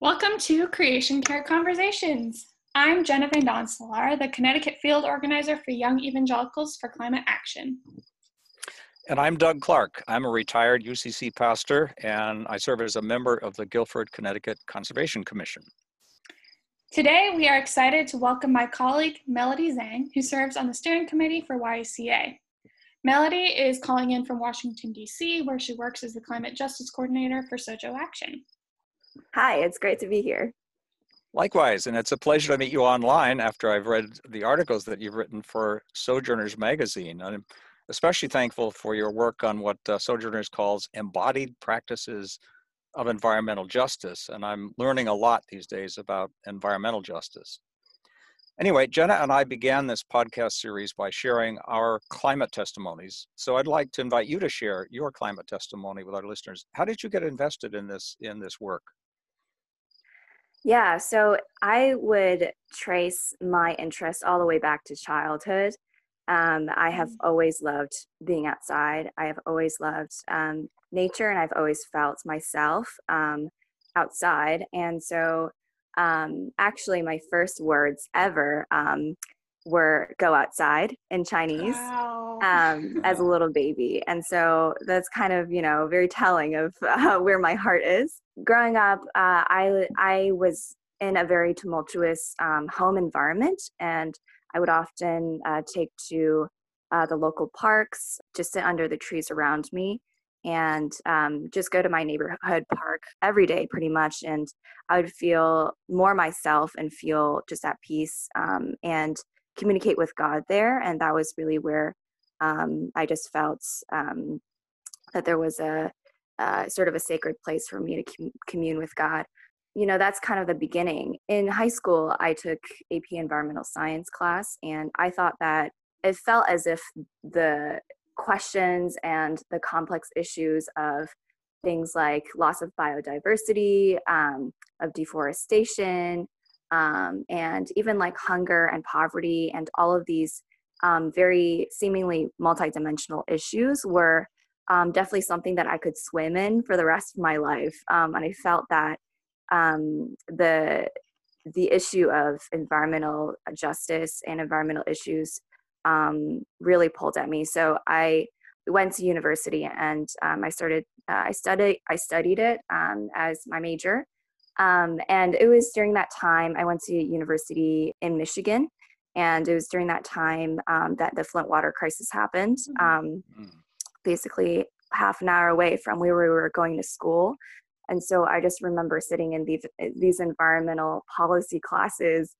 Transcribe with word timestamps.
Welcome 0.00 0.38
to 0.42 0.68
Creation 0.68 1.20
Care 1.20 1.42
Conversations. 1.42 2.54
I'm 2.76 3.02
Jenna 3.02 3.28
Van 3.34 3.44
the 3.44 4.30
Connecticut 4.32 4.76
Field 4.80 5.04
Organizer 5.04 5.56
for 5.56 5.72
Young 5.72 5.98
Evangelicals 5.98 6.76
for 6.80 6.88
Climate 6.88 7.24
Action. 7.26 7.80
And 9.08 9.18
I'm 9.18 9.36
Doug 9.36 9.60
Clark. 9.60 10.04
I'm 10.06 10.24
a 10.24 10.28
retired 10.28 10.84
UCC 10.84 11.34
pastor, 11.34 11.90
and 12.00 12.46
I 12.48 12.58
serve 12.58 12.80
as 12.80 12.94
a 12.94 13.02
member 13.02 13.38
of 13.38 13.56
the 13.56 13.66
Guilford, 13.66 14.12
Connecticut 14.12 14.60
Conservation 14.68 15.24
Commission. 15.24 15.64
Today, 16.92 17.32
we 17.34 17.48
are 17.48 17.58
excited 17.58 18.06
to 18.06 18.18
welcome 18.18 18.52
my 18.52 18.68
colleague, 18.68 19.18
Melody 19.26 19.74
Zhang, 19.74 20.10
who 20.14 20.22
serves 20.22 20.56
on 20.56 20.68
the 20.68 20.74
steering 20.74 21.08
committee 21.08 21.42
for 21.44 21.58
YECA. 21.58 22.38
Melody 23.02 23.46
is 23.46 23.80
calling 23.80 24.12
in 24.12 24.24
from 24.24 24.38
Washington, 24.38 24.92
D.C., 24.92 25.42
where 25.42 25.58
she 25.58 25.74
works 25.74 26.04
as 26.04 26.14
the 26.14 26.20
Climate 26.20 26.54
Justice 26.54 26.88
Coordinator 26.88 27.42
for 27.48 27.58
SOJO 27.58 27.96
Action. 27.98 28.44
Hi, 29.34 29.56
it's 29.58 29.78
great 29.78 29.98
to 30.00 30.08
be 30.08 30.22
here. 30.22 30.52
Likewise, 31.34 31.86
and 31.86 31.96
it's 31.96 32.12
a 32.12 32.16
pleasure 32.16 32.52
to 32.52 32.58
meet 32.58 32.72
you 32.72 32.82
online 32.82 33.38
after 33.38 33.70
I've 33.70 33.86
read 33.86 34.06
the 34.30 34.44
articles 34.44 34.84
that 34.84 35.00
you've 35.00 35.14
written 35.14 35.42
for 35.42 35.82
Sojourners 35.94 36.56
Magazine. 36.56 37.20
I'm 37.20 37.44
especially 37.88 38.28
thankful 38.28 38.70
for 38.70 38.94
your 38.94 39.12
work 39.12 39.44
on 39.44 39.60
what 39.60 39.78
uh, 39.88 39.98
Sojourners 39.98 40.48
calls 40.48 40.88
embodied 40.94 41.54
practices 41.60 42.38
of 42.94 43.08
environmental 43.08 43.66
justice, 43.66 44.30
and 44.32 44.44
I'm 44.44 44.72
learning 44.78 45.08
a 45.08 45.14
lot 45.14 45.44
these 45.50 45.66
days 45.66 45.98
about 45.98 46.30
environmental 46.46 47.02
justice. 47.02 47.60
Anyway, 48.60 48.88
Jenna 48.88 49.14
and 49.14 49.30
I 49.30 49.44
began 49.44 49.86
this 49.86 50.02
podcast 50.02 50.52
series 50.52 50.92
by 50.92 51.10
sharing 51.10 51.58
our 51.68 52.00
climate 52.08 52.50
testimonies. 52.50 53.28
So 53.36 53.56
I'd 53.56 53.68
like 53.68 53.92
to 53.92 54.00
invite 54.00 54.26
you 54.26 54.40
to 54.40 54.48
share 54.48 54.88
your 54.90 55.12
climate 55.12 55.46
testimony 55.46 56.02
with 56.02 56.16
our 56.16 56.26
listeners. 56.26 56.66
How 56.72 56.84
did 56.84 57.00
you 57.00 57.08
get 57.08 57.22
invested 57.22 57.76
in 57.76 57.86
this 57.86 58.16
in 58.20 58.40
this 58.40 58.60
work? 58.60 58.82
Yeah, 60.64 60.98
so 60.98 61.38
I 61.62 61.94
would 61.94 62.52
trace 62.72 63.34
my 63.40 63.74
interest 63.74 64.24
all 64.24 64.38
the 64.38 64.44
way 64.46 64.58
back 64.58 64.84
to 64.84 64.96
childhood. 64.96 65.74
Um, 66.26 66.68
I 66.76 66.90
have 66.90 67.08
mm. 67.08 67.16
always 67.20 67.62
loved 67.62 68.06
being 68.24 68.46
outside. 68.46 69.10
I 69.16 69.26
have 69.26 69.38
always 69.46 69.78
loved 69.80 70.12
um, 70.28 70.68
nature, 70.92 71.30
and 71.30 71.38
I've 71.38 71.52
always 71.56 71.84
felt 71.90 72.18
myself 72.26 72.88
um, 73.08 73.48
outside. 73.96 74.64
And 74.72 75.02
so, 75.02 75.50
um, 75.96 76.50
actually, 76.58 77.02
my 77.02 77.18
first 77.30 77.60
words 77.60 78.08
ever 78.14 78.66
um, 78.70 79.14
were 79.68 80.14
"go 80.18 80.34
outside" 80.34 80.94
in 81.10 81.24
Chinese 81.24 81.76
wow. 81.90 82.38
Um, 82.42 83.00
as 83.04 83.18
a 83.18 83.24
little 83.24 83.50
baby. 83.52 84.02
And 84.06 84.24
so 84.24 84.74
that's 84.86 85.08
kind 85.08 85.32
of 85.32 85.50
you 85.52 85.62
know 85.62 85.88
very 85.88 86.08
telling 86.08 86.54
of 86.54 86.74
uh, 86.82 87.18
where 87.18 87.38
my 87.38 87.54
heart 87.54 87.82
is 87.84 88.20
growing 88.44 88.76
up, 88.76 89.00
uh, 89.14 89.44
I 89.48 89.86
I 89.98 90.30
was 90.32 90.76
in 91.00 91.16
a 91.16 91.24
very 91.24 91.54
tumultuous 91.54 92.34
um, 92.40 92.66
home 92.72 92.96
environment, 92.96 93.60
and 93.80 94.14
I 94.54 94.60
would 94.60 94.68
often 94.68 95.40
uh, 95.46 95.62
take 95.72 95.90
to 96.08 96.48
uh, 96.90 97.06
the 97.06 97.16
local 97.16 97.50
parks, 97.56 98.18
just 98.36 98.52
sit 98.52 98.64
under 98.64 98.88
the 98.88 98.96
trees 98.96 99.30
around 99.30 99.68
me, 99.72 100.00
and 100.44 100.92
um, 101.06 101.48
just 101.52 101.70
go 101.70 101.82
to 101.82 101.88
my 101.88 102.04
neighborhood 102.04 102.64
park 102.74 103.02
every 103.22 103.46
day, 103.46 103.66
pretty 103.70 103.88
much. 103.88 104.22
And 104.24 104.48
I 104.88 105.00
would 105.00 105.12
feel 105.12 105.72
more 105.88 106.14
myself 106.14 106.72
and 106.78 106.92
feel 106.92 107.42
just 107.48 107.64
at 107.64 107.76
peace 107.86 108.28
um, 108.34 108.74
and 108.82 109.16
communicate 109.58 109.98
with 109.98 110.14
God 110.16 110.44
there. 110.48 110.80
And 110.80 111.00
that 111.00 111.14
was 111.14 111.34
really 111.36 111.58
where 111.58 111.94
um, 112.40 112.90
I 112.94 113.06
just 113.06 113.30
felt 113.32 113.60
um, 113.92 114.40
that 115.12 115.24
there 115.24 115.38
was 115.38 115.60
a 115.60 115.92
uh, 116.38 116.68
sort 116.68 116.88
of 116.88 116.94
a 116.94 117.00
sacred 117.00 117.36
place 117.44 117.66
for 117.68 117.80
me 117.80 118.02
to 118.02 118.16
com- 118.16 118.32
commune 118.46 118.78
with 118.78 118.94
God. 118.94 119.26
You 119.74 119.86
know, 119.86 119.98
that's 119.98 120.20
kind 120.20 120.40
of 120.40 120.46
the 120.46 120.54
beginning. 120.54 121.16
In 121.28 121.48
high 121.48 121.68
school, 121.68 122.14
I 122.20 122.32
took 122.32 122.58
AP 122.92 123.02
Environmental 123.10 123.64
Science 123.64 124.08
class, 124.08 124.56
and 124.62 124.90
I 124.98 125.10
thought 125.10 125.34
that 125.40 125.72
it 126.04 126.16
felt 126.16 126.48
as 126.48 126.66
if 126.66 126.80
the 127.22 127.80
questions 128.16 128.96
and 129.02 129.40
the 129.50 129.58
complex 129.60 130.08
issues 130.16 130.68
of 130.76 131.08
things 131.64 131.92
like 131.94 132.24
loss 132.36 132.62
of 132.62 132.72
biodiversity, 132.78 133.98
um, 134.08 134.52
of 134.80 134.92
deforestation, 134.92 136.26
um, 136.70 137.24
and 137.28 137.68
even 137.76 137.98
like 137.98 138.16
hunger 138.16 138.66
and 138.66 138.84
poverty, 138.84 139.50
and 139.54 139.70
all 139.76 139.94
of 139.94 140.04
these 140.06 140.42
um, 140.82 141.10
very 141.12 141.68
seemingly 141.70 142.28
multidimensional 142.40 143.22
issues 143.28 143.84
were 143.84 144.28
um, 144.70 144.92
definitely 144.92 145.22
something 145.22 145.54
that 145.56 145.66
I 145.66 145.78
could 145.78 145.96
swim 145.96 146.36
in 146.36 146.62
for 146.62 146.76
the 146.76 146.84
rest 146.84 147.16
of 147.16 147.22
my 147.22 147.38
life. 147.38 147.76
Um, 147.90 148.14
and 148.14 148.24
I 148.24 148.32
felt 148.32 148.66
that 148.70 148.98
um, 149.50 150.14
the 150.28 150.88
the 151.54 151.72
issue 151.72 152.10
of 152.10 152.40
environmental 152.52 153.32
justice 153.54 154.20
and 154.26 154.40
environmental 154.40 154.84
issues 154.86 155.40
um, 155.86 156.42
really 156.60 156.90
pulled 156.90 157.16
at 157.16 157.28
me. 157.28 157.44
So 157.44 157.78
I 157.86 158.26
went 158.66 158.92
to 158.94 159.04
university 159.04 159.64
and 159.64 160.06
I 160.22 160.50
started. 160.50 160.84
Uh, 161.10 161.24
I 161.28 161.32
studied. 161.32 161.80
I 161.88 161.96
studied 161.96 162.38
it 162.38 162.60
as 162.70 163.40
my 163.46 163.60
major. 163.60 164.04
And 164.58 165.34
it 165.34 165.48
was 165.48 165.70
during 165.74 165.94
that 165.94 166.10
time 166.10 166.54
I 166.56 166.64
went 166.64 166.80
to 166.82 166.94
university 166.94 167.94
in 168.00 168.18
Michigan, 168.18 168.68
and 169.14 169.46
it 169.48 169.54
was 169.54 169.68
during 169.68 169.86
that 169.88 170.04
time 170.04 170.60
that 170.98 171.12
the 171.14 171.24
Flint 171.24 171.48
water 171.48 171.72
crisis 171.76 172.08
happened. 172.12 172.58
Mm-hmm. 172.80 173.42
Mm 173.42 173.50
basically 174.08 174.64
half 174.92 175.20
an 175.20 175.28
hour 175.28 175.48
away 175.48 175.76
from 175.76 175.98
where 175.98 176.16
we 176.16 176.28
were 176.28 176.50
going 176.54 176.76
to 176.76 176.82
school. 176.82 177.36
And 177.90 178.02
so 178.02 178.24
I 178.24 178.40
just 178.40 178.62
remember 178.62 179.00
sitting 179.00 179.34
in 179.34 179.44
these 179.44 179.64
these 179.96 180.20
environmental 180.20 181.04
policy 181.14 181.60
classes 181.60 182.34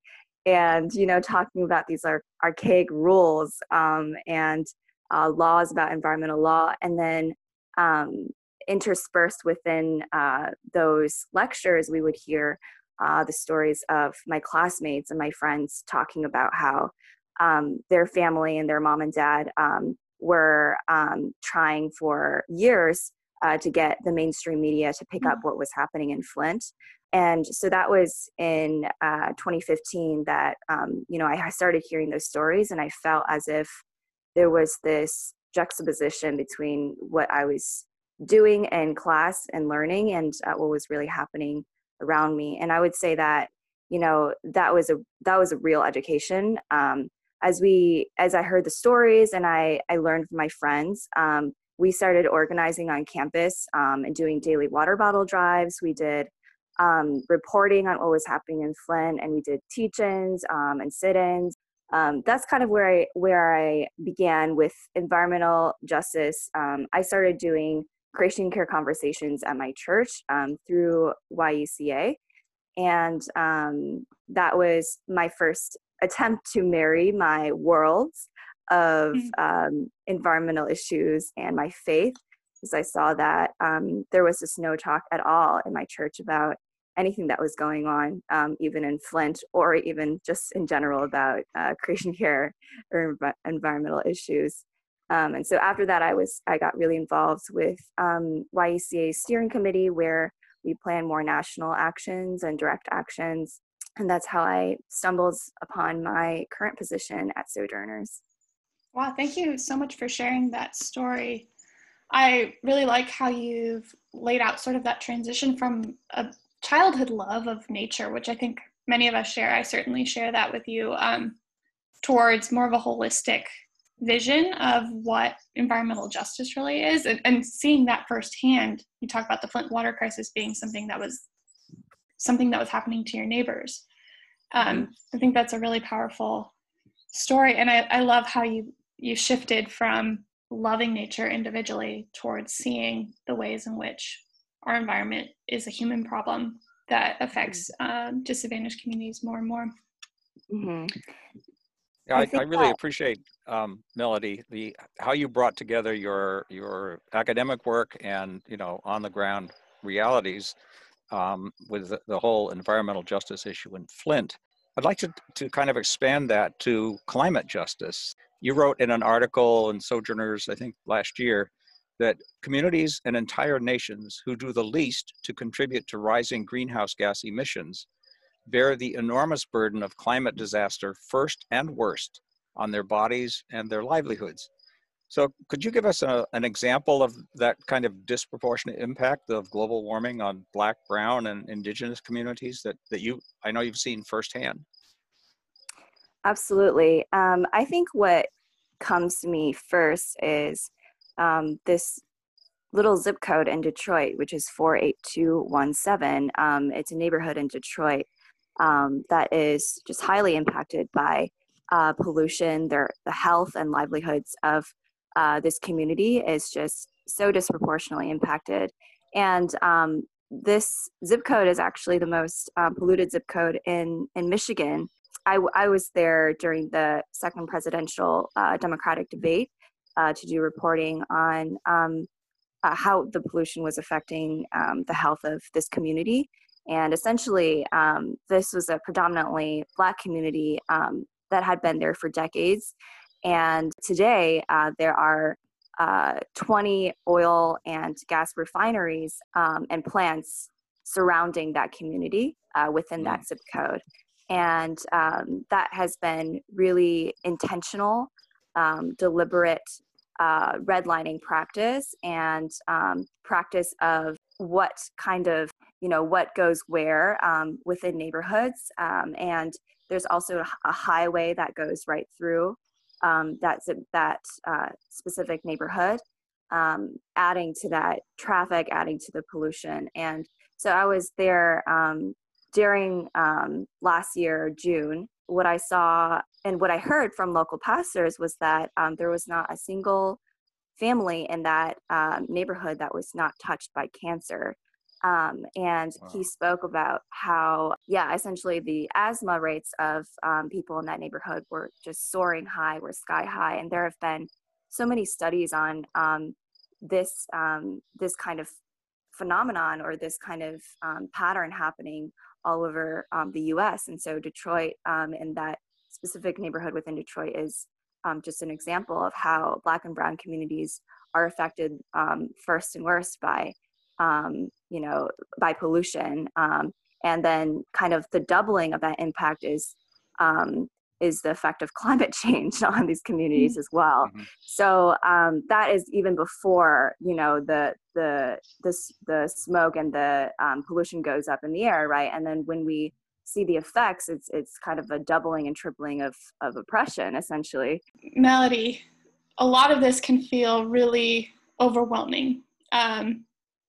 and 0.47 0.93
you 0.93 1.07
know 1.07 1.21
talking 1.21 1.63
about 1.65 1.85
these 1.89 2.05
ar- 2.05 2.23
archaic 2.43 2.91
rules 2.91 3.57
um, 3.71 4.15
and 4.27 4.67
uh, 5.15 5.29
laws 5.31 5.73
about 5.73 5.93
environmental 5.93 6.41
law 6.41 6.73
and 6.83 6.99
then 6.99 7.33
um, 7.77 8.29
interspersed 8.69 9.45
within 9.45 10.03
uh, 10.13 10.51
those 10.73 11.27
lectures 11.33 11.89
we 11.91 12.01
would 12.01 12.17
hear 12.25 12.59
uh, 13.03 13.25
the 13.25 13.33
stories 13.33 13.85
of 13.89 14.15
my 14.27 14.41
classmates 14.41 15.11
and 15.11 15.19
my 15.19 15.31
friends 15.31 15.85
talking 15.87 16.25
about 16.25 16.51
how 16.53 16.91
um, 17.41 17.79
their 17.91 18.07
family 18.07 18.59
and 18.59 18.69
their 18.69 18.81
mom 18.81 19.01
and 19.01 19.13
dad 19.13 19.51
um, 19.57 19.97
were 20.21 20.77
um, 20.89 21.33
trying 21.43 21.91
for 21.91 22.45
years 22.49 23.13
uh, 23.43 23.57
to 23.59 23.71
get 23.71 23.99
the 24.05 24.13
mainstream 24.13 24.61
media 24.61 24.93
to 24.93 25.07
pick 25.07 25.25
up 25.25 25.39
mm. 25.39 25.45
what 25.45 25.59
was 25.59 25.71
happening 25.73 26.11
in 26.11 26.23
Flint. 26.23 26.65
And 27.13 27.47
so 27.47 27.71
that 27.71 27.89
was 27.89 28.29
in 28.37 28.85
uh, 29.01 29.29
2015 29.39 30.25
that, 30.27 30.57
um, 30.69 31.07
you 31.09 31.19
know, 31.19 31.27
I 31.27 31.49
started 31.51 31.83
hearing 31.89 32.11
those 32.11 32.27
stories 32.27 32.71
and 32.71 32.81
I 32.81 32.91
felt 32.91 33.25
as 33.29 33.49
if 33.49 33.71
there 34.35 34.51
was 34.51 34.79
this 34.85 35.33
juxtaposition 35.55 36.37
between 36.37 36.97
what 36.99 37.31
I 37.31 37.47
was 37.47 37.87
doing 38.25 38.67
in 38.67 38.95
class 38.95 39.47
and 39.53 39.69
learning 39.69 40.13
and 40.13 40.33
uh, 40.47 40.55
what 40.55 40.71
was 40.71 40.87
really 40.91 41.07
happening 41.07 41.65
around 42.01 42.37
me. 42.37 42.59
And 42.61 42.73
I 42.73 42.81
would 42.81 42.95
say 42.95 43.15
that, 43.15 43.49
you 43.91 43.99
know, 43.99 44.35
that 44.45 44.75
was 44.75 44.91
a, 44.91 44.97
that 45.25 45.39
was 45.39 45.53
a 45.53 45.57
real 45.57 45.83
education. 45.83 46.59
Um, 46.71 47.09
as 47.43 47.61
we 47.61 48.11
as 48.19 48.35
i 48.35 48.43
heard 48.43 48.65
the 48.65 48.71
stories 48.71 49.33
and 49.33 49.47
i 49.47 49.81
i 49.89 49.97
learned 49.97 50.27
from 50.29 50.39
my 50.39 50.49
friends 50.49 51.09
um, 51.17 51.53
we 51.79 51.93
started 51.93 52.27
organizing 52.27 52.91
on 52.91 53.05
campus 53.05 53.67
um, 53.75 54.05
and 54.05 54.15
doing 54.15 54.41
daily 54.41 54.69
water 54.69 54.97
bottle 54.97 55.25
drives 55.25 55.79
we 55.83 55.93
did 55.93 56.29
um, 56.81 57.23
reporting 57.29 57.89
on 57.89 57.99
what 57.99 58.11
was 58.11 58.27
happening 58.27 58.63
in 58.63 58.73
flint 58.87 59.21
and 59.21 59.33
we 59.33 59.41
did 59.41 59.61
teach-ins 59.71 60.45
um, 60.51 60.81
and 60.81 60.93
sit-ins 60.93 61.57
um, 61.93 62.23
that's 62.27 62.45
kind 62.47 62.63
of 62.63 62.71
where 62.71 62.89
i 62.89 63.07
where 63.15 63.57
i 63.57 63.87
began 64.05 64.57
with 64.57 64.75
environmental 64.95 65.75
justice 65.85 66.51
um, 66.57 66.87
i 66.93 67.03
started 67.03 67.39
doing 67.39 67.85
creation 68.15 68.51
care 68.51 68.67
conversations 68.67 69.43
at 69.43 69.57
my 69.57 69.73
church 69.77 70.23
through 70.67 71.13
yeca 71.33 72.15
and 72.77 73.23
that 74.29 74.57
was 74.57 74.99
my 75.09 75.29
first 75.39 75.77
attempt 76.03 76.51
to 76.53 76.63
marry 76.63 77.11
my 77.11 77.53
worlds 77.53 78.29
of 78.71 79.15
mm. 79.15 79.31
um, 79.39 79.91
environmental 80.07 80.67
issues 80.67 81.33
and 81.37 81.57
my 81.57 81.71
faith 81.71 82.15
because 82.55 82.75
I 82.75 82.83
saw 82.83 83.15
that 83.15 83.53
um, 83.61 84.05
there 84.13 84.25
was 84.25 84.39
just 84.41 84.59
no 84.59 84.77
talk 84.77 85.03
at 85.13 85.25
all 85.25 85.61
in 85.65 85.73
my 85.73 85.87
church 85.89 86.21
about 86.21 86.57
anything 86.97 87.29
that 87.29 87.41
was 87.41 87.55
going 87.55 87.87
on, 87.87 88.21
um, 88.31 88.57
even 88.61 88.85
in 88.85 88.99
Flint 88.99 89.41
or 89.53 89.77
even 89.77 90.21
just 90.27 90.53
in 90.53 90.67
general 90.67 91.05
about 91.05 91.43
uh, 91.57 91.75
creation 91.81 92.13
care 92.19 92.53
or 92.93 93.17
env- 93.21 93.33
environmental 93.47 94.03
issues. 94.05 94.65
Um, 95.11 95.35
and 95.35 95.47
so 95.47 95.57
after 95.57 95.87
that, 95.87 96.03
I 96.03 96.15
was 96.15 96.43
I 96.47 96.59
got 96.59 96.77
really 96.77 96.97
involved 96.97 97.47
with 97.51 97.79
um, 97.97 98.45
steering 99.13 99.49
committee 99.49 99.91
where 99.91 100.33
we 100.65 100.75
plan 100.75 101.07
more 101.07 101.23
national 101.23 101.73
actions 101.73 102.43
and 102.43 102.59
direct 102.59 102.89
actions 102.91 103.61
and 103.99 104.09
that's 104.09 104.27
how 104.27 104.43
I 104.43 104.77
stumbled 104.89 105.37
upon 105.61 106.03
my 106.03 106.47
current 106.51 106.79
position 106.79 107.33
at 107.37 107.51
Sojourners. 107.51 108.23
Wow, 108.95 109.13
thank 109.17 109.37
you 109.37 109.59
so 109.59 109.77
much 109.77 109.97
for 109.97 110.09
sharing 110.09 110.51
that 110.51 110.77
story. 110.77 111.49
I 112.11 112.55
really 112.63 112.85
like 112.85 113.11
how 113.11 113.29
you've 113.29 113.95
laid 114.15 114.41
out 114.41 114.61
sort 114.61 114.77
of 114.77 114.85
that 114.85 115.01
transition 115.01 115.57
from 115.57 115.97
a 116.11 116.33
childhood 116.63 117.11
love 117.11 117.47
of 117.47 117.69
nature, 117.69 118.11
which 118.11 118.29
I 118.29 118.35
think 118.35 118.61
many 118.87 119.09
of 119.09 119.15
us 119.15 119.31
share. 119.31 119.55
I 119.55 119.63
certainly 119.63 120.05
share 120.05 120.33
that 120.33 120.53
with 120.53 120.67
you. 120.67 120.95
Um, 120.95 121.37
towards 122.01 122.53
more 122.53 122.67
of 122.67 122.73
a 122.73 122.79
holistic 122.79 123.43
vision 124.01 124.53
of 124.55 124.85
what 124.91 125.35
environmental 125.57 126.09
justice 126.09 126.57
really 126.57 126.85
is 126.85 127.07
and, 127.07 127.21
and, 127.25 127.45
seeing 127.45 127.85
that 127.85 128.05
firsthand 128.07 128.85
you 129.01 129.09
talk 129.09 129.25
about 129.25 129.43
the 129.43 129.49
flint 129.49 129.73
water 129.73 129.93
crisis 129.93 130.31
being 130.35 130.55
something 130.55 130.87
that 130.87 130.99
was 130.99 131.23
something 132.19 132.51
that 132.51 132.61
was 132.61 132.69
happening 132.69 133.05
to 133.05 133.17
your 133.17 133.27
neighbors 133.27 133.87
um, 134.55 134.89
i 135.15 135.19
think 135.19 135.35
that's 135.35 135.53
a 135.53 135.59
really 135.59 135.81
powerful 135.81 136.55
story 137.09 137.57
and 137.57 137.69
I, 137.71 137.87
I 137.91 138.01
love 138.01 138.27
how 138.27 138.43
you 138.43 138.73
you 138.99 139.17
shifted 139.17 139.71
from 139.71 140.25
loving 140.51 140.93
nature 140.93 141.29
individually 141.29 142.09
towards 142.15 142.53
seeing 142.53 143.13
the 143.27 143.35
ways 143.35 143.67
in 143.67 143.77
which 143.77 144.23
our 144.65 144.77
environment 144.77 145.29
is 145.49 145.67
a 145.67 145.71
human 145.71 146.05
problem 146.05 146.59
that 146.89 147.17
affects 147.21 147.71
uh, 147.81 148.13
disadvantaged 148.23 148.83
communities 148.83 149.23
more 149.23 149.39
and 149.39 149.47
more. 149.47 149.69
Mm-hmm. 150.53 150.87
I, 152.11 152.23
I, 152.23 152.29
I 152.35 152.43
really 152.43 152.67
that, 152.67 152.75
appreciate 152.75 153.21
um, 153.47 153.83
Melody 153.97 154.43
the 154.51 154.75
how 154.99 155.13
you 155.13 155.29
brought 155.29 155.57
together 155.57 155.95
your 155.95 156.47
your 156.49 157.01
academic 157.13 157.67
work 157.67 157.97
and 158.01 158.43
you 158.49 158.57
know 158.57 158.81
on 158.85 159.03
the 159.03 159.11
ground 159.11 159.51
realities 159.83 160.55
um, 161.11 161.53
with 161.69 161.89
the, 161.89 162.01
the 162.07 162.19
whole 162.19 162.51
environmental 162.51 163.03
justice 163.03 163.47
issue 163.47 163.77
in 163.77 163.87
Flint. 163.87 164.37
I'd 164.77 164.85
like 164.85 164.99
to, 164.99 165.13
to 165.35 165.51
kind 165.51 165.71
of 165.71 165.77
expand 165.77 166.31
that 166.31 166.59
to 166.61 166.99
climate 167.07 167.47
justice. 167.47 168.15
You 168.41 168.55
wrote 168.55 168.81
in 168.81 168.91
an 168.91 169.03
article 169.03 169.71
in 169.71 169.81
Sojourners, 169.81 170.49
I 170.49 170.55
think 170.55 170.77
last 170.87 171.19
year, 171.19 171.51
that 171.99 172.17
communities 172.43 173.01
and 173.05 173.17
entire 173.17 173.59
nations 173.59 174.23
who 174.25 174.37
do 174.37 174.53
the 174.53 174.63
least 174.63 175.15
to 175.25 175.35
contribute 175.35 175.87
to 175.89 175.99
rising 175.99 176.45
greenhouse 176.45 176.95
gas 176.95 177.25
emissions 177.25 177.89
bear 178.51 178.77
the 178.77 178.95
enormous 178.95 179.45
burden 179.45 179.83
of 179.83 179.97
climate 179.97 180.37
disaster 180.37 180.95
first 181.09 181.47
and 181.51 181.71
worst 181.71 182.21
on 182.57 182.71
their 182.71 182.83
bodies 182.83 183.45
and 183.53 183.71
their 183.71 183.83
livelihoods. 183.83 184.51
So, 185.11 185.33
could 185.49 185.65
you 185.65 185.71
give 185.71 185.87
us 185.87 186.03
a, 186.03 186.27
an 186.35 186.45
example 186.45 187.03
of 187.03 187.15
that 187.37 187.57
kind 187.67 187.87
of 187.87 188.05
disproportionate 188.05 188.79
impact 188.79 189.31
of 189.31 189.51
global 189.51 189.83
warming 189.83 190.21
on 190.21 190.45
Black, 190.53 190.77
Brown, 190.87 191.29
and 191.29 191.49
Indigenous 191.49 192.01
communities 192.01 192.61
that, 192.65 192.77
that 192.91 193.01
you 193.01 193.19
I 193.43 193.51
know 193.51 193.61
you've 193.61 193.77
seen 193.77 194.05
firsthand? 194.05 194.61
Absolutely. 196.27 197.07
Um, 197.13 197.47
I 197.55 197.65
think 197.65 197.89
what 197.95 198.27
comes 198.81 199.21
to 199.21 199.29
me 199.29 199.55
first 199.55 200.17
is 200.23 200.71
um, 201.17 201.59
this 201.65 201.99
little 202.73 202.97
zip 202.99 203.17
code 203.23 203.49
in 203.49 203.63
Detroit, 203.63 204.17
which 204.17 204.35
is 204.35 204.49
48217. 204.51 206.31
Um, 206.37 206.71
it's 206.71 206.93
a 206.93 206.97
neighborhood 206.97 207.39
in 207.39 207.49
Detroit 207.49 208.05
um, 208.61 209.05
that 209.11 209.33
is 209.33 209.81
just 209.87 210.03
highly 210.03 210.37
impacted 210.37 210.89
by 210.93 211.29
uh, 211.71 211.93
pollution. 211.93 212.69
Their, 212.69 212.91
the 213.05 213.13
health 213.13 213.53
and 213.55 213.71
livelihoods 213.71 214.35
of 214.43 214.67
uh, 215.17 215.41
this 215.41 215.59
community 215.59 216.19
is 216.19 216.51
just 216.51 216.91
so 217.07 217.33
disproportionately 217.33 218.11
impacted. 218.11 218.71
And 219.15 219.51
um, 219.63 220.03
this 220.31 220.91
zip 221.05 221.25
code 221.25 221.49
is 221.49 221.59
actually 221.59 221.99
the 221.99 222.07
most 222.07 222.51
um, 222.57 222.75
polluted 222.75 223.11
zip 223.11 223.27
code 223.29 223.61
in, 223.67 224.09
in 224.15 224.29
Michigan. 224.29 224.89
I, 225.27 225.39
I 225.55 225.69
was 225.69 225.91
there 225.95 226.35
during 226.35 226.69
the 226.71 227.03
second 227.13 227.49
presidential 227.49 228.31
uh, 228.37 228.57
Democratic 228.57 229.11
debate 229.11 229.51
uh, 229.97 230.13
to 230.13 230.27
do 230.27 230.41
reporting 230.41 231.03
on 231.11 231.57
um, 231.67 232.07
uh, 232.63 232.75
how 232.75 233.07
the 233.13 233.21
pollution 233.21 233.63
was 233.63 233.79
affecting 233.79 234.45
um, 234.55 234.85
the 234.87 234.95
health 234.95 235.21
of 235.25 235.43
this 235.55 235.69
community. 235.69 236.29
And 236.69 236.93
essentially, 236.93 237.67
um, 237.73 238.17
this 238.29 238.53
was 238.53 238.69
a 238.69 238.81
predominantly 238.85 239.65
Black 239.77 239.99
community 239.99 240.59
um, 240.69 241.07
that 241.31 241.43
had 241.43 241.63
been 241.63 241.79
there 241.79 241.95
for 241.95 242.09
decades. 242.09 242.75
And 243.25 243.73
today, 243.83 244.43
uh, 244.49 244.73
there 244.79 244.95
are 244.95 245.37
uh, 245.79 246.19
20 246.35 246.93
oil 247.09 247.57
and 247.67 247.97
gas 248.09 248.33
refineries 248.37 249.17
um, 249.35 249.67
and 249.71 249.85
plants 249.85 250.51
surrounding 250.85 251.53
that 251.53 251.73
community 251.73 252.37
uh, 252.55 252.69
within 252.73 253.03
that 253.05 253.27
zip 253.27 253.39
code. 253.55 253.81
And 254.29 254.79
um, 254.93 255.45
that 255.51 255.69
has 255.73 255.97
been 256.03 256.41
really 256.55 257.15
intentional, 257.25 258.13
um, 258.57 258.95
deliberate 258.99 259.63
uh, 260.19 260.55
redlining 260.59 261.21
practice 261.21 261.95
and 262.03 262.51
um, 262.67 263.07
practice 263.25 263.73
of 263.81 264.17
what 264.39 264.77
kind 264.99 265.29
of 265.29 265.51
you 265.81 265.89
know 265.89 266.03
what 266.03 266.35
goes 266.35 266.61
where 266.67 267.23
um, 267.25 267.59
within 267.65 267.97
neighborhoods 267.97 268.71
um, 268.79 269.15
and 269.19 269.53
there's 269.89 270.07
also 270.07 270.43
a 270.65 270.73
highway 270.73 271.33
that 271.35 271.55
goes 271.55 271.85
right 271.87 272.07
through 272.17 272.55
um, 273.03 273.39
that 273.41 273.61
that 273.93 274.21
uh, 274.47 274.69
specific 274.91 275.45
neighborhood 275.45 276.01
um, 276.51 276.97
adding 277.17 277.55
to 277.61 277.69
that 277.69 278.01
traffic 278.19 278.69
adding 278.71 278.99
to 278.99 279.13
the 279.13 279.23
pollution 279.31 279.89
and 279.95 280.27
so 280.57 280.71
i 280.71 280.85
was 280.85 281.13
there 281.17 281.63
um, 281.69 282.15
during 282.53 283.09
um, 283.15 283.67
last 283.83 284.17
year 284.17 284.51
june 284.57 285.09
what 285.27 285.47
i 285.47 285.57
saw 285.57 286.21
and 286.45 286.61
what 286.61 286.71
I 286.71 286.79
heard 286.79 287.15
from 287.15 287.33
local 287.33 287.59
pastors 287.59 288.19
was 288.19 288.37
that 288.41 288.71
there 288.97 289.11
was 289.11 289.27
not 289.29 289.53
a 289.53 289.57
single 289.57 290.19
family 290.79 291.27
in 291.29 291.43
that 291.43 291.77
neighborhood 292.29 292.79
that 292.79 292.95
was 292.95 293.11
not 293.15 293.35
touched 293.45 293.71
by 293.75 293.89
cancer. 293.89 294.57
Um, 295.05 295.45
and 295.57 295.93
wow. 296.01 296.09
he 296.13 296.25
spoke 296.25 296.65
about 296.65 297.03
how, 297.11 297.75
yeah, 297.87 298.15
essentially 298.15 298.61
the 298.61 298.91
asthma 298.95 299.41
rates 299.41 299.71
of 299.79 300.07
um, 300.23 300.49
people 300.49 300.79
in 300.79 300.87
that 300.87 301.01
neighborhood 301.01 301.45
were 301.51 301.71
just 301.85 302.11
soaring 302.11 302.47
high, 302.47 302.79
were 302.79 302.93
sky 302.93 303.25
high. 303.25 303.57
And 303.57 303.71
there 303.71 303.85
have 303.85 303.99
been 304.01 304.29
so 304.69 304.85
many 304.85 305.05
studies 305.05 305.53
on 305.53 305.87
um, 305.95 306.35
this 306.81 307.27
um, 307.33 307.81
this 307.99 308.15
kind 308.17 308.41
of 308.41 308.49
phenomenon 309.13 309.81
or 309.81 309.97
this 309.97 310.17
kind 310.19 310.43
of 310.43 310.63
pattern 311.13 311.51
happening 311.51 312.13
all 312.45 312.65
over 312.65 313.07
the 313.33 313.41
U.S. 313.41 313.89
And 313.89 314.01
so 314.01 314.21
Detroit 314.21 314.75
and 314.87 315.37
that 315.37 315.59
specific 315.91 316.39
neighborhood 316.39 316.75
within 316.75 316.95
Detroit 316.95 317.35
is 317.37 317.67
um, 318.05 318.23
just 318.23 318.43
an 318.43 318.51
example 318.51 319.03
of 319.03 319.13
how 319.15 319.61
Black 319.65 319.85
and 319.85 319.95
Brown 319.95 320.17
communities 320.17 320.81
are 321.15 321.27
affected 321.27 321.79
um, 321.95 322.29
first 322.45 322.77
and 322.77 322.85
worst 322.85 323.21
by, 323.21 323.53
um, 323.99 324.49
you 324.71 324.81
know, 324.81 325.09
by 325.41 325.53
pollution. 325.53 326.29
Um, 326.37 326.73
and 327.05 327.25
then 327.25 327.63
kind 327.73 327.95
of 327.95 328.07
the 328.13 328.21
doubling 328.21 328.73
of 328.73 328.81
that 328.81 328.99
impact 328.99 329.45
is 329.45 329.75
um, 330.21 330.69
is 331.01 331.23
the 331.23 331.31
effect 331.31 331.63
of 331.63 331.73
climate 331.75 332.13
change 332.13 332.63
on 332.63 332.87
these 332.87 333.01
communities 333.03 333.53
mm-hmm. 333.53 333.61
as 333.61 333.69
well. 333.73 334.07
Mm-hmm. 334.07 334.23
So 334.41 334.97
um, 335.07 335.43
that 335.49 335.71
is 335.71 335.89
even 335.93 336.17
before 336.17 336.95
you 337.01 337.15
know 337.15 337.41
the 337.41 337.75
the 337.95 338.39
the 338.65 338.77
the 339.07 339.29
smoke 339.29 339.77
and 339.77 339.93
the 339.93 340.31
pollution 340.67 341.03
goes 341.03 341.29
up 341.29 341.41
in 341.43 341.53
the 341.53 341.65
air, 341.65 341.89
right? 341.89 342.11
And 342.13 342.27
then 342.27 342.43
when 342.47 342.65
we 342.65 342.93
see 343.25 343.45
the 343.45 343.57
effects 343.57 344.09
it's 344.09 344.31
it's 344.33 344.59
kind 344.59 344.79
of 344.79 344.91
a 344.91 344.99
doubling 344.99 345.47
and 345.47 345.55
tripling 345.55 346.01
of 346.01 346.17
of 346.41 346.57
oppression 346.57 347.15
essentially 347.15 347.83
melody 348.17 348.81
a 349.37 349.47
lot 349.47 349.71
of 349.71 349.83
this 349.83 350.01
can 350.01 350.23
feel 350.23 350.65
really 350.65 351.29
overwhelming 351.61 352.43
um, 352.73 353.25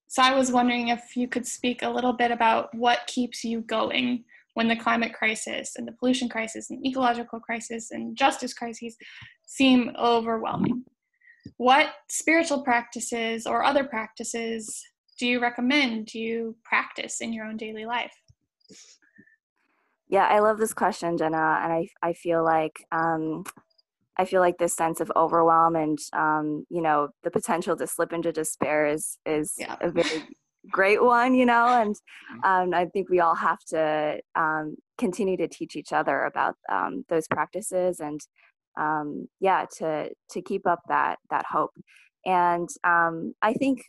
so 0.10 0.22
i 0.22 0.36
was 0.36 0.52
wondering 0.52 0.90
if 0.90 1.16
you 1.16 1.28
could 1.28 1.48
speak 1.48 1.82
a 1.82 1.90
little 1.90 2.14
bit 2.14 2.32
about 2.32 2.74
what 2.76 3.08
keeps 3.08 3.46
you 3.46 3.62
going 3.62 4.26
when 4.60 4.68
the 4.68 4.76
climate 4.76 5.14
crisis 5.14 5.78
and 5.78 5.88
the 5.88 5.94
pollution 5.94 6.28
crisis 6.28 6.70
and 6.70 6.86
ecological 6.86 7.40
crisis 7.40 7.92
and 7.92 8.18
justice 8.18 8.54
crises 8.54 8.98
seem 9.46 9.90
overwhelming. 9.98 10.84
What 11.56 11.92
spiritual 12.10 12.64
practices 12.64 13.48
or 13.48 13.64
other 13.64 13.86
practices 13.86 14.84
do 15.18 15.28
you 15.28 15.40
recommend 15.40 16.08
do 16.08 16.20
you 16.20 16.58
practice 16.66 17.22
in 17.22 17.32
your 17.32 17.46
own 17.46 17.56
daily 17.56 17.86
life? 17.86 18.14
Yeah, 20.10 20.26
I 20.26 20.40
love 20.40 20.58
this 20.58 20.74
question, 20.74 21.18
Jenna, 21.18 21.60
and 21.64 21.72
I 21.72 21.88
I 22.02 22.12
feel 22.12 22.44
like 22.44 22.84
um, 22.92 23.46
I 24.20 24.26
feel 24.26 24.42
like 24.42 24.58
this 24.58 24.76
sense 24.76 25.00
of 25.00 25.12
overwhelm 25.16 25.78
and 25.78 25.98
um, 26.14 26.66
you 26.70 26.82
know 26.82 27.10
the 27.24 27.32
potential 27.32 27.78
to 27.78 27.88
slip 27.88 28.12
into 28.12 28.32
despair 28.34 28.86
is 28.86 29.18
is 29.26 29.54
yeah. 29.58 29.78
a 29.80 29.90
very 29.90 30.28
great 30.70 31.02
one, 31.02 31.34
you 31.34 31.46
know, 31.46 31.68
and 31.68 31.96
mm-hmm. 31.96 32.44
um, 32.44 32.74
I 32.74 32.86
think 32.86 33.10
we 33.10 33.22
all 33.22 33.36
have 33.36 33.60
to 33.70 34.20
um, 34.36 34.76
continue 34.98 35.38
to 35.38 35.48
teach 35.48 35.78
each 35.78 35.94
other 35.94 36.24
about 36.24 36.56
um, 36.70 37.06
those 37.08 37.28
practices 37.28 38.02
and 38.02 38.20
um, 38.78 39.28
yeah, 39.40 39.66
to 39.78 40.10
to 40.32 40.42
keep 40.42 40.68
up 40.68 40.82
that 40.90 41.20
that 41.30 41.46
hope. 41.50 41.72
And 42.26 42.68
um, 42.84 43.34
I 43.42 43.54
think 43.54 43.86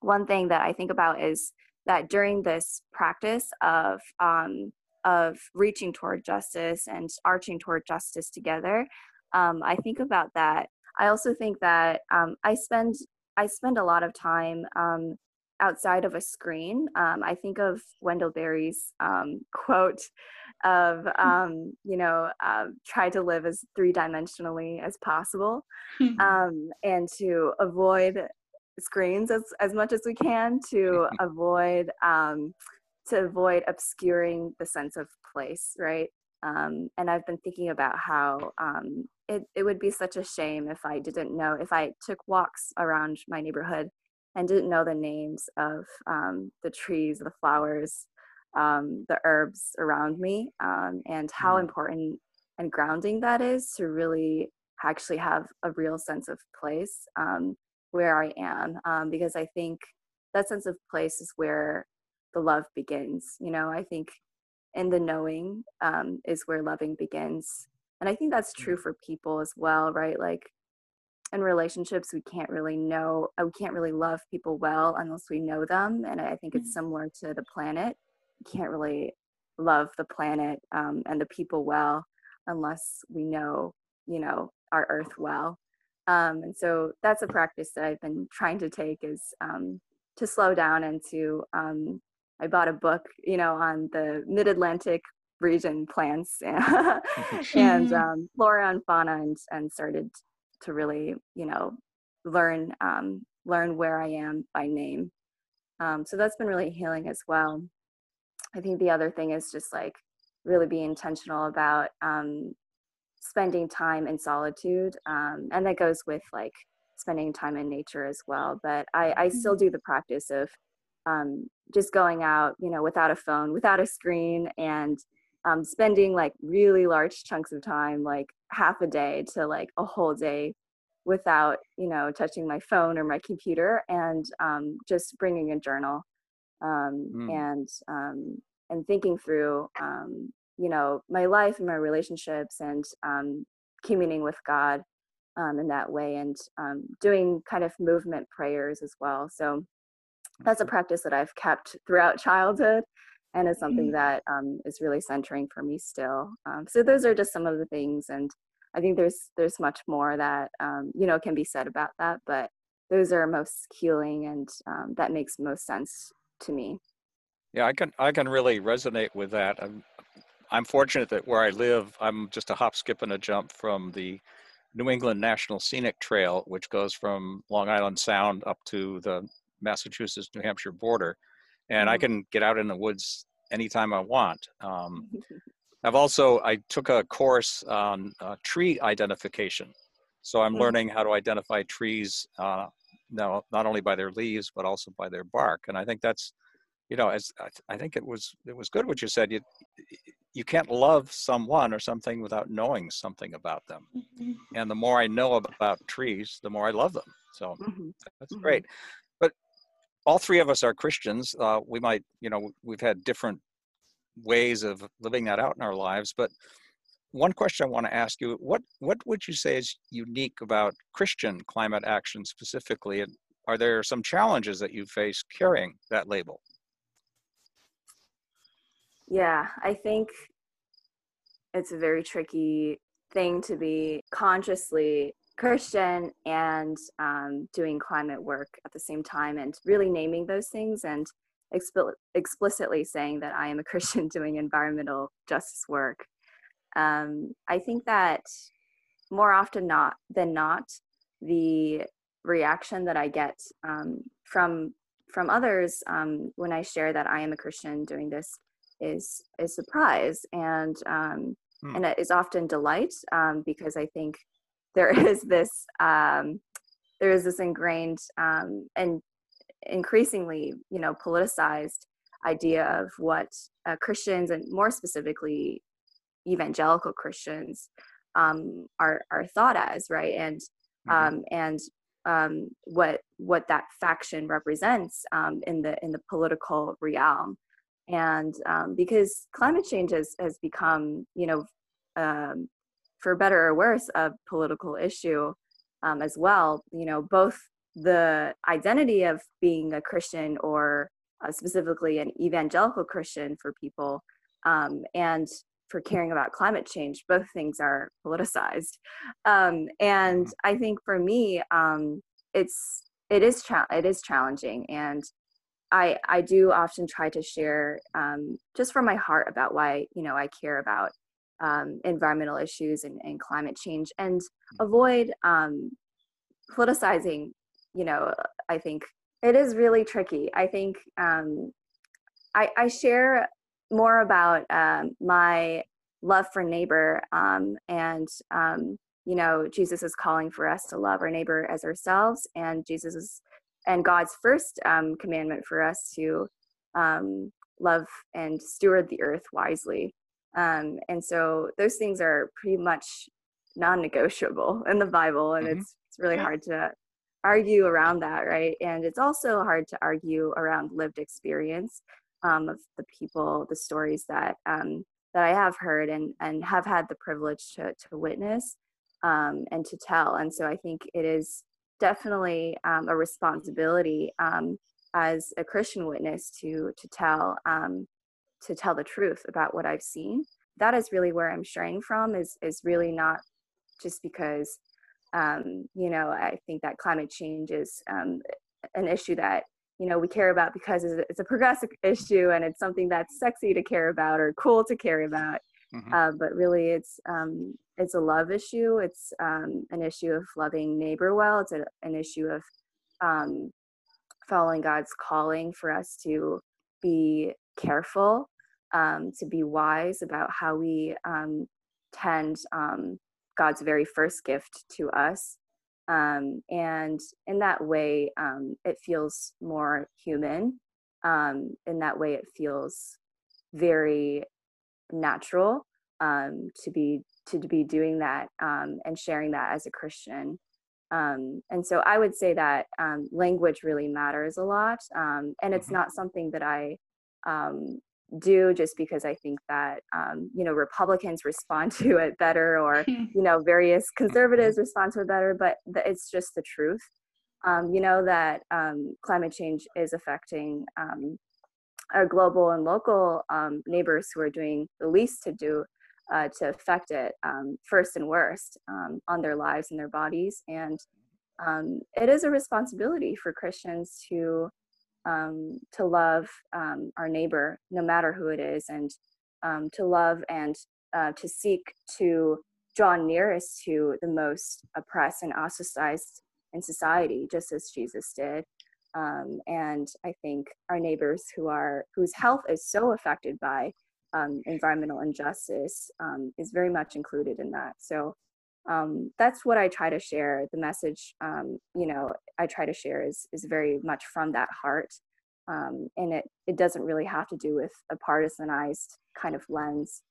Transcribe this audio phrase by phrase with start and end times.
[0.00, 1.52] one thing that I think about is
[1.86, 4.72] that during this practice of um,
[5.04, 8.86] of reaching toward justice and arching toward justice together.
[9.32, 10.68] Um, I think about that.
[10.98, 12.94] I also think that um, I spend
[13.36, 15.16] I spend a lot of time um,
[15.60, 16.86] outside of a screen.
[16.96, 20.00] Um, I think of Wendell Berry's um, quote
[20.64, 21.28] of, hmm.
[21.28, 25.64] um, you know, uh, try to live as three dimensionally as possible
[25.98, 26.18] hmm.
[26.20, 28.18] um, and to avoid
[28.80, 32.54] screens as, as much as we can to avoid um,
[33.08, 36.08] to avoid obscuring the sense of place right
[36.42, 40.68] um, and i've been thinking about how um, it, it would be such a shame
[40.68, 43.88] if i didn't know if i took walks around my neighborhood
[44.34, 48.06] and didn't know the names of um, the trees, the flowers,
[48.56, 51.60] um, the herbs around me, um, and how mm.
[51.60, 52.18] important
[52.58, 54.50] and grounding that is to really
[54.84, 57.56] actually have a real sense of place um,
[57.90, 58.78] where I am.
[58.84, 59.80] Um, because I think
[60.34, 61.86] that sense of place is where
[62.34, 63.36] the love begins.
[63.40, 64.10] You know, I think
[64.74, 67.68] in the knowing um, is where loving begins.
[68.00, 70.18] And I think that's true for people as well, right?
[70.18, 70.50] Like
[71.34, 75.40] in relationships we can't really know uh, we can't really love people well unless we
[75.40, 76.86] know them and i think it's mm-hmm.
[76.86, 77.96] similar to the planet
[78.44, 79.12] we can't really
[79.58, 82.06] love the planet um, and the people well
[82.46, 83.74] unless we know
[84.06, 85.58] you know our earth well
[86.06, 89.80] um, and so that's a practice that i've been trying to take is um,
[90.16, 92.00] to slow down and to um,
[92.40, 95.02] i bought a book you know on the mid-atlantic
[95.40, 97.02] region plants and,
[97.54, 100.10] and um, flora and fauna and, and started
[100.62, 101.72] to really you know
[102.24, 105.10] learn um, learn where i am by name.
[105.80, 107.62] Um, so that's been really healing as well.
[108.54, 109.94] I think the other thing is just like
[110.44, 112.54] really be intentional about um,
[113.20, 116.52] spending time in solitude um, and that goes with like
[116.96, 119.64] spending time in nature as well but i, I still mm-hmm.
[119.64, 120.48] do the practice of
[121.06, 124.98] um, just going out you know without a phone without a screen and
[125.44, 129.84] um, spending like really large chunks of time, like half a day to like a
[129.84, 130.54] whole day
[131.04, 136.02] without, you know, touching my phone or my computer and um, just bringing a journal
[136.62, 137.30] um, mm.
[137.30, 143.44] and, um, and thinking through, um, you know, my life and my relationships and um,
[143.84, 144.82] communing with God
[145.58, 146.36] in that way and
[147.00, 149.28] doing kind of movement prayers as well.
[149.28, 149.64] So
[150.44, 152.84] that's a practice that I've kept throughout childhood
[153.34, 153.94] and is something mm-hmm.
[153.94, 156.30] that um, is really centering for me still.
[156.46, 158.30] Um, so those are just some of the things, and
[158.74, 162.20] I think there's there's much more that um, you know can be said about that,
[162.26, 162.50] but
[162.90, 166.78] those are most healing, and um, that makes most sense to me.
[167.52, 169.62] Yeah, I can I can really resonate with that.
[169.62, 169.82] I'm
[170.50, 173.90] I'm fortunate that where I live, I'm just a hop, skip, and a jump from
[173.92, 174.20] the
[174.74, 179.28] New England National Scenic Trail, which goes from Long Island Sound up to the
[179.64, 181.16] Massachusetts New Hampshire border
[181.70, 182.00] and I mm-hmm.
[182.00, 184.46] can get out in the woods anytime I want.
[184.60, 185.08] Um,
[185.84, 189.70] I've also I took a course on uh, tree identification,
[190.22, 190.62] so I'm mm-hmm.
[190.62, 192.66] learning how to identify trees uh,
[193.10, 196.32] now not only by their leaves but also by their bark, and I think that's
[196.88, 199.30] you know as I, th- I think it was it was good what you said.
[199.30, 199.40] You
[200.32, 204.32] you can't love someone or something without knowing something about them, mm-hmm.
[204.54, 207.04] and the more I know about trees, the more I love them.
[207.34, 207.90] So mm-hmm.
[208.18, 208.42] that's mm-hmm.
[208.42, 208.64] great
[210.06, 211.34] all three of us are Christians.
[211.38, 213.40] Uh, we might, you know, we've had different
[214.22, 216.14] ways of living that out in our lives.
[216.16, 216.30] But
[217.12, 220.74] one question I want to ask you: what what would you say is unique about
[220.92, 223.12] Christian climate action specifically, and
[223.46, 226.40] are there some challenges that you face carrying that label?
[229.08, 230.08] Yeah, I think
[231.52, 232.80] it's a very tricky
[233.12, 239.54] thing to be consciously Christian and um, doing climate work at the same time and
[239.64, 241.06] really naming those things and
[241.54, 246.06] exp- explicitly saying that I am a Christian doing environmental justice work.
[246.76, 248.22] Um, I think that
[249.10, 250.64] more often not than not,
[251.20, 251.82] the
[252.24, 254.74] reaction that I get um, from
[255.12, 258.36] from others um, when I share that I am a Christian doing this
[258.80, 261.76] is is surprise and um, hmm.
[261.76, 264.16] and it is often delight um, because I think
[264.74, 265.50] there is this
[265.80, 266.40] um,
[267.00, 269.00] there is this ingrained um, and
[269.66, 271.86] increasingly you know politicized
[272.26, 273.28] idea of what
[273.68, 275.62] uh, Christians and more specifically
[276.26, 277.68] evangelical Christians
[278.14, 280.40] um, are are thought as right and
[280.88, 281.16] mm-hmm.
[281.16, 281.58] um, and
[282.06, 287.36] um, what what that faction represents um, in the in the political realm
[287.88, 291.44] and um, because climate change has, has become you know
[291.96, 292.48] um,
[293.04, 295.32] for better or worse, a political issue
[295.84, 296.64] um, as well.
[296.72, 297.38] You know, both
[297.76, 300.88] the identity of being a Christian or
[301.24, 304.02] uh, specifically an evangelical Christian for people
[304.46, 305.28] um, and
[305.68, 308.78] for caring about climate change, both things are politicized.
[309.24, 310.50] Um, and mm-hmm.
[310.50, 312.00] I think for me, um,
[312.32, 315.02] it's it is cha- it is challenging, and
[315.70, 320.02] I I do often try to share um, just from my heart about why you
[320.02, 320.92] know I care about
[321.40, 324.20] um, environmental issues and, and, climate change and
[324.60, 325.70] avoid um,
[326.56, 327.30] politicizing.
[327.74, 328.14] You know,
[328.48, 328.84] I think
[329.22, 330.30] it is really tricky.
[330.34, 331.52] I think um,
[332.34, 333.28] I, I, share
[333.70, 335.64] more about um, my
[336.02, 341.02] love for neighbor um, and um, you know jesus is calling for us to love
[341.02, 343.20] our neighbor as ourselves and jesus is
[343.66, 346.26] and god's first um, commandment for us to
[346.74, 349.94] um, love and steward the earth wisely
[350.36, 353.08] um, and so those things are pretty much
[353.56, 355.60] non-negotiable in the bible and mm-hmm.
[355.60, 356.70] it's, it's really hard to
[357.22, 361.82] argue around that right and it's also hard to argue around lived experience
[362.22, 366.66] um, of the people the stories that um, that i have heard and and have
[366.66, 368.56] had the privilege to, to witness
[369.04, 370.16] um, and to tell.
[370.16, 371.44] And so I think it is
[371.78, 374.58] definitely um, a responsibility um,
[374.94, 377.86] as a Christian witness to to tell um,
[378.46, 380.24] to tell the truth about what I've seen.
[380.58, 382.14] That is really where I'm straying from.
[382.14, 383.20] Is is really not
[383.82, 384.58] just because
[385.12, 388.20] um, you know I think that climate change is um,
[388.74, 389.44] an issue that
[389.78, 393.54] you know we care about because it's a progressive issue and it's something that's sexy
[393.54, 395.40] to care about or cool to care about
[395.74, 395.92] Mm-hmm.
[395.92, 398.78] Uh, but really, it's um, it's a love issue.
[398.78, 401.40] It's um, an issue of loving neighbor well.
[401.40, 402.42] It's a, an issue of
[403.00, 403.50] um,
[404.28, 406.40] following God's calling for us to
[406.80, 408.28] be careful,
[408.74, 411.46] um, to be wise about how we um,
[411.92, 412.98] tend um,
[413.38, 415.36] God's very first gift to us.
[415.86, 420.60] Um, and in that way, um, it feels more human.
[421.04, 422.98] Um, in that way, it feels
[423.52, 424.24] very
[424.92, 425.66] natural
[426.00, 430.38] um, to be to be doing that um, and sharing that as a Christian.
[430.90, 435.54] Um, and so I would say that um, language really matters a lot, um, and
[435.54, 435.76] it's mm-hmm.
[435.76, 436.76] not something that I
[437.26, 437.80] um,
[438.20, 439.80] do just because I think that
[440.34, 445.08] you know Republicans respond to it better, or you know various conservatives respond to it
[445.08, 445.36] better.
[445.38, 446.82] But it's just the truth.
[447.46, 448.42] you know that
[449.02, 450.64] climate change is affecting
[451.92, 455.64] our global and local um, neighbors who are doing the least to do
[456.12, 460.42] uh, to affect it um, first and worst um, on their lives and their bodies.
[460.48, 460.78] And
[461.44, 464.48] um, it is a responsibility for Christians to
[465.06, 468.90] um, to love um, our neighbor, no matter who it is, and
[469.42, 470.56] um, to love and
[470.94, 472.38] uh, to seek to
[472.76, 478.44] draw nearest to the most oppressed and ostracized in society, just as Jesus did.
[478.96, 483.72] Um, and I think our neighbors who are whose health is so affected by
[484.12, 487.74] um, environmental injustice um, is very much included in that.
[487.78, 488.14] So
[488.70, 490.46] um, that's what I try to share.
[490.52, 494.48] The message, um, you know, I try to share is is very much from that
[494.62, 494.92] heart,
[495.48, 500.02] um, and it it doesn't really have to do with a partisanized kind of lens.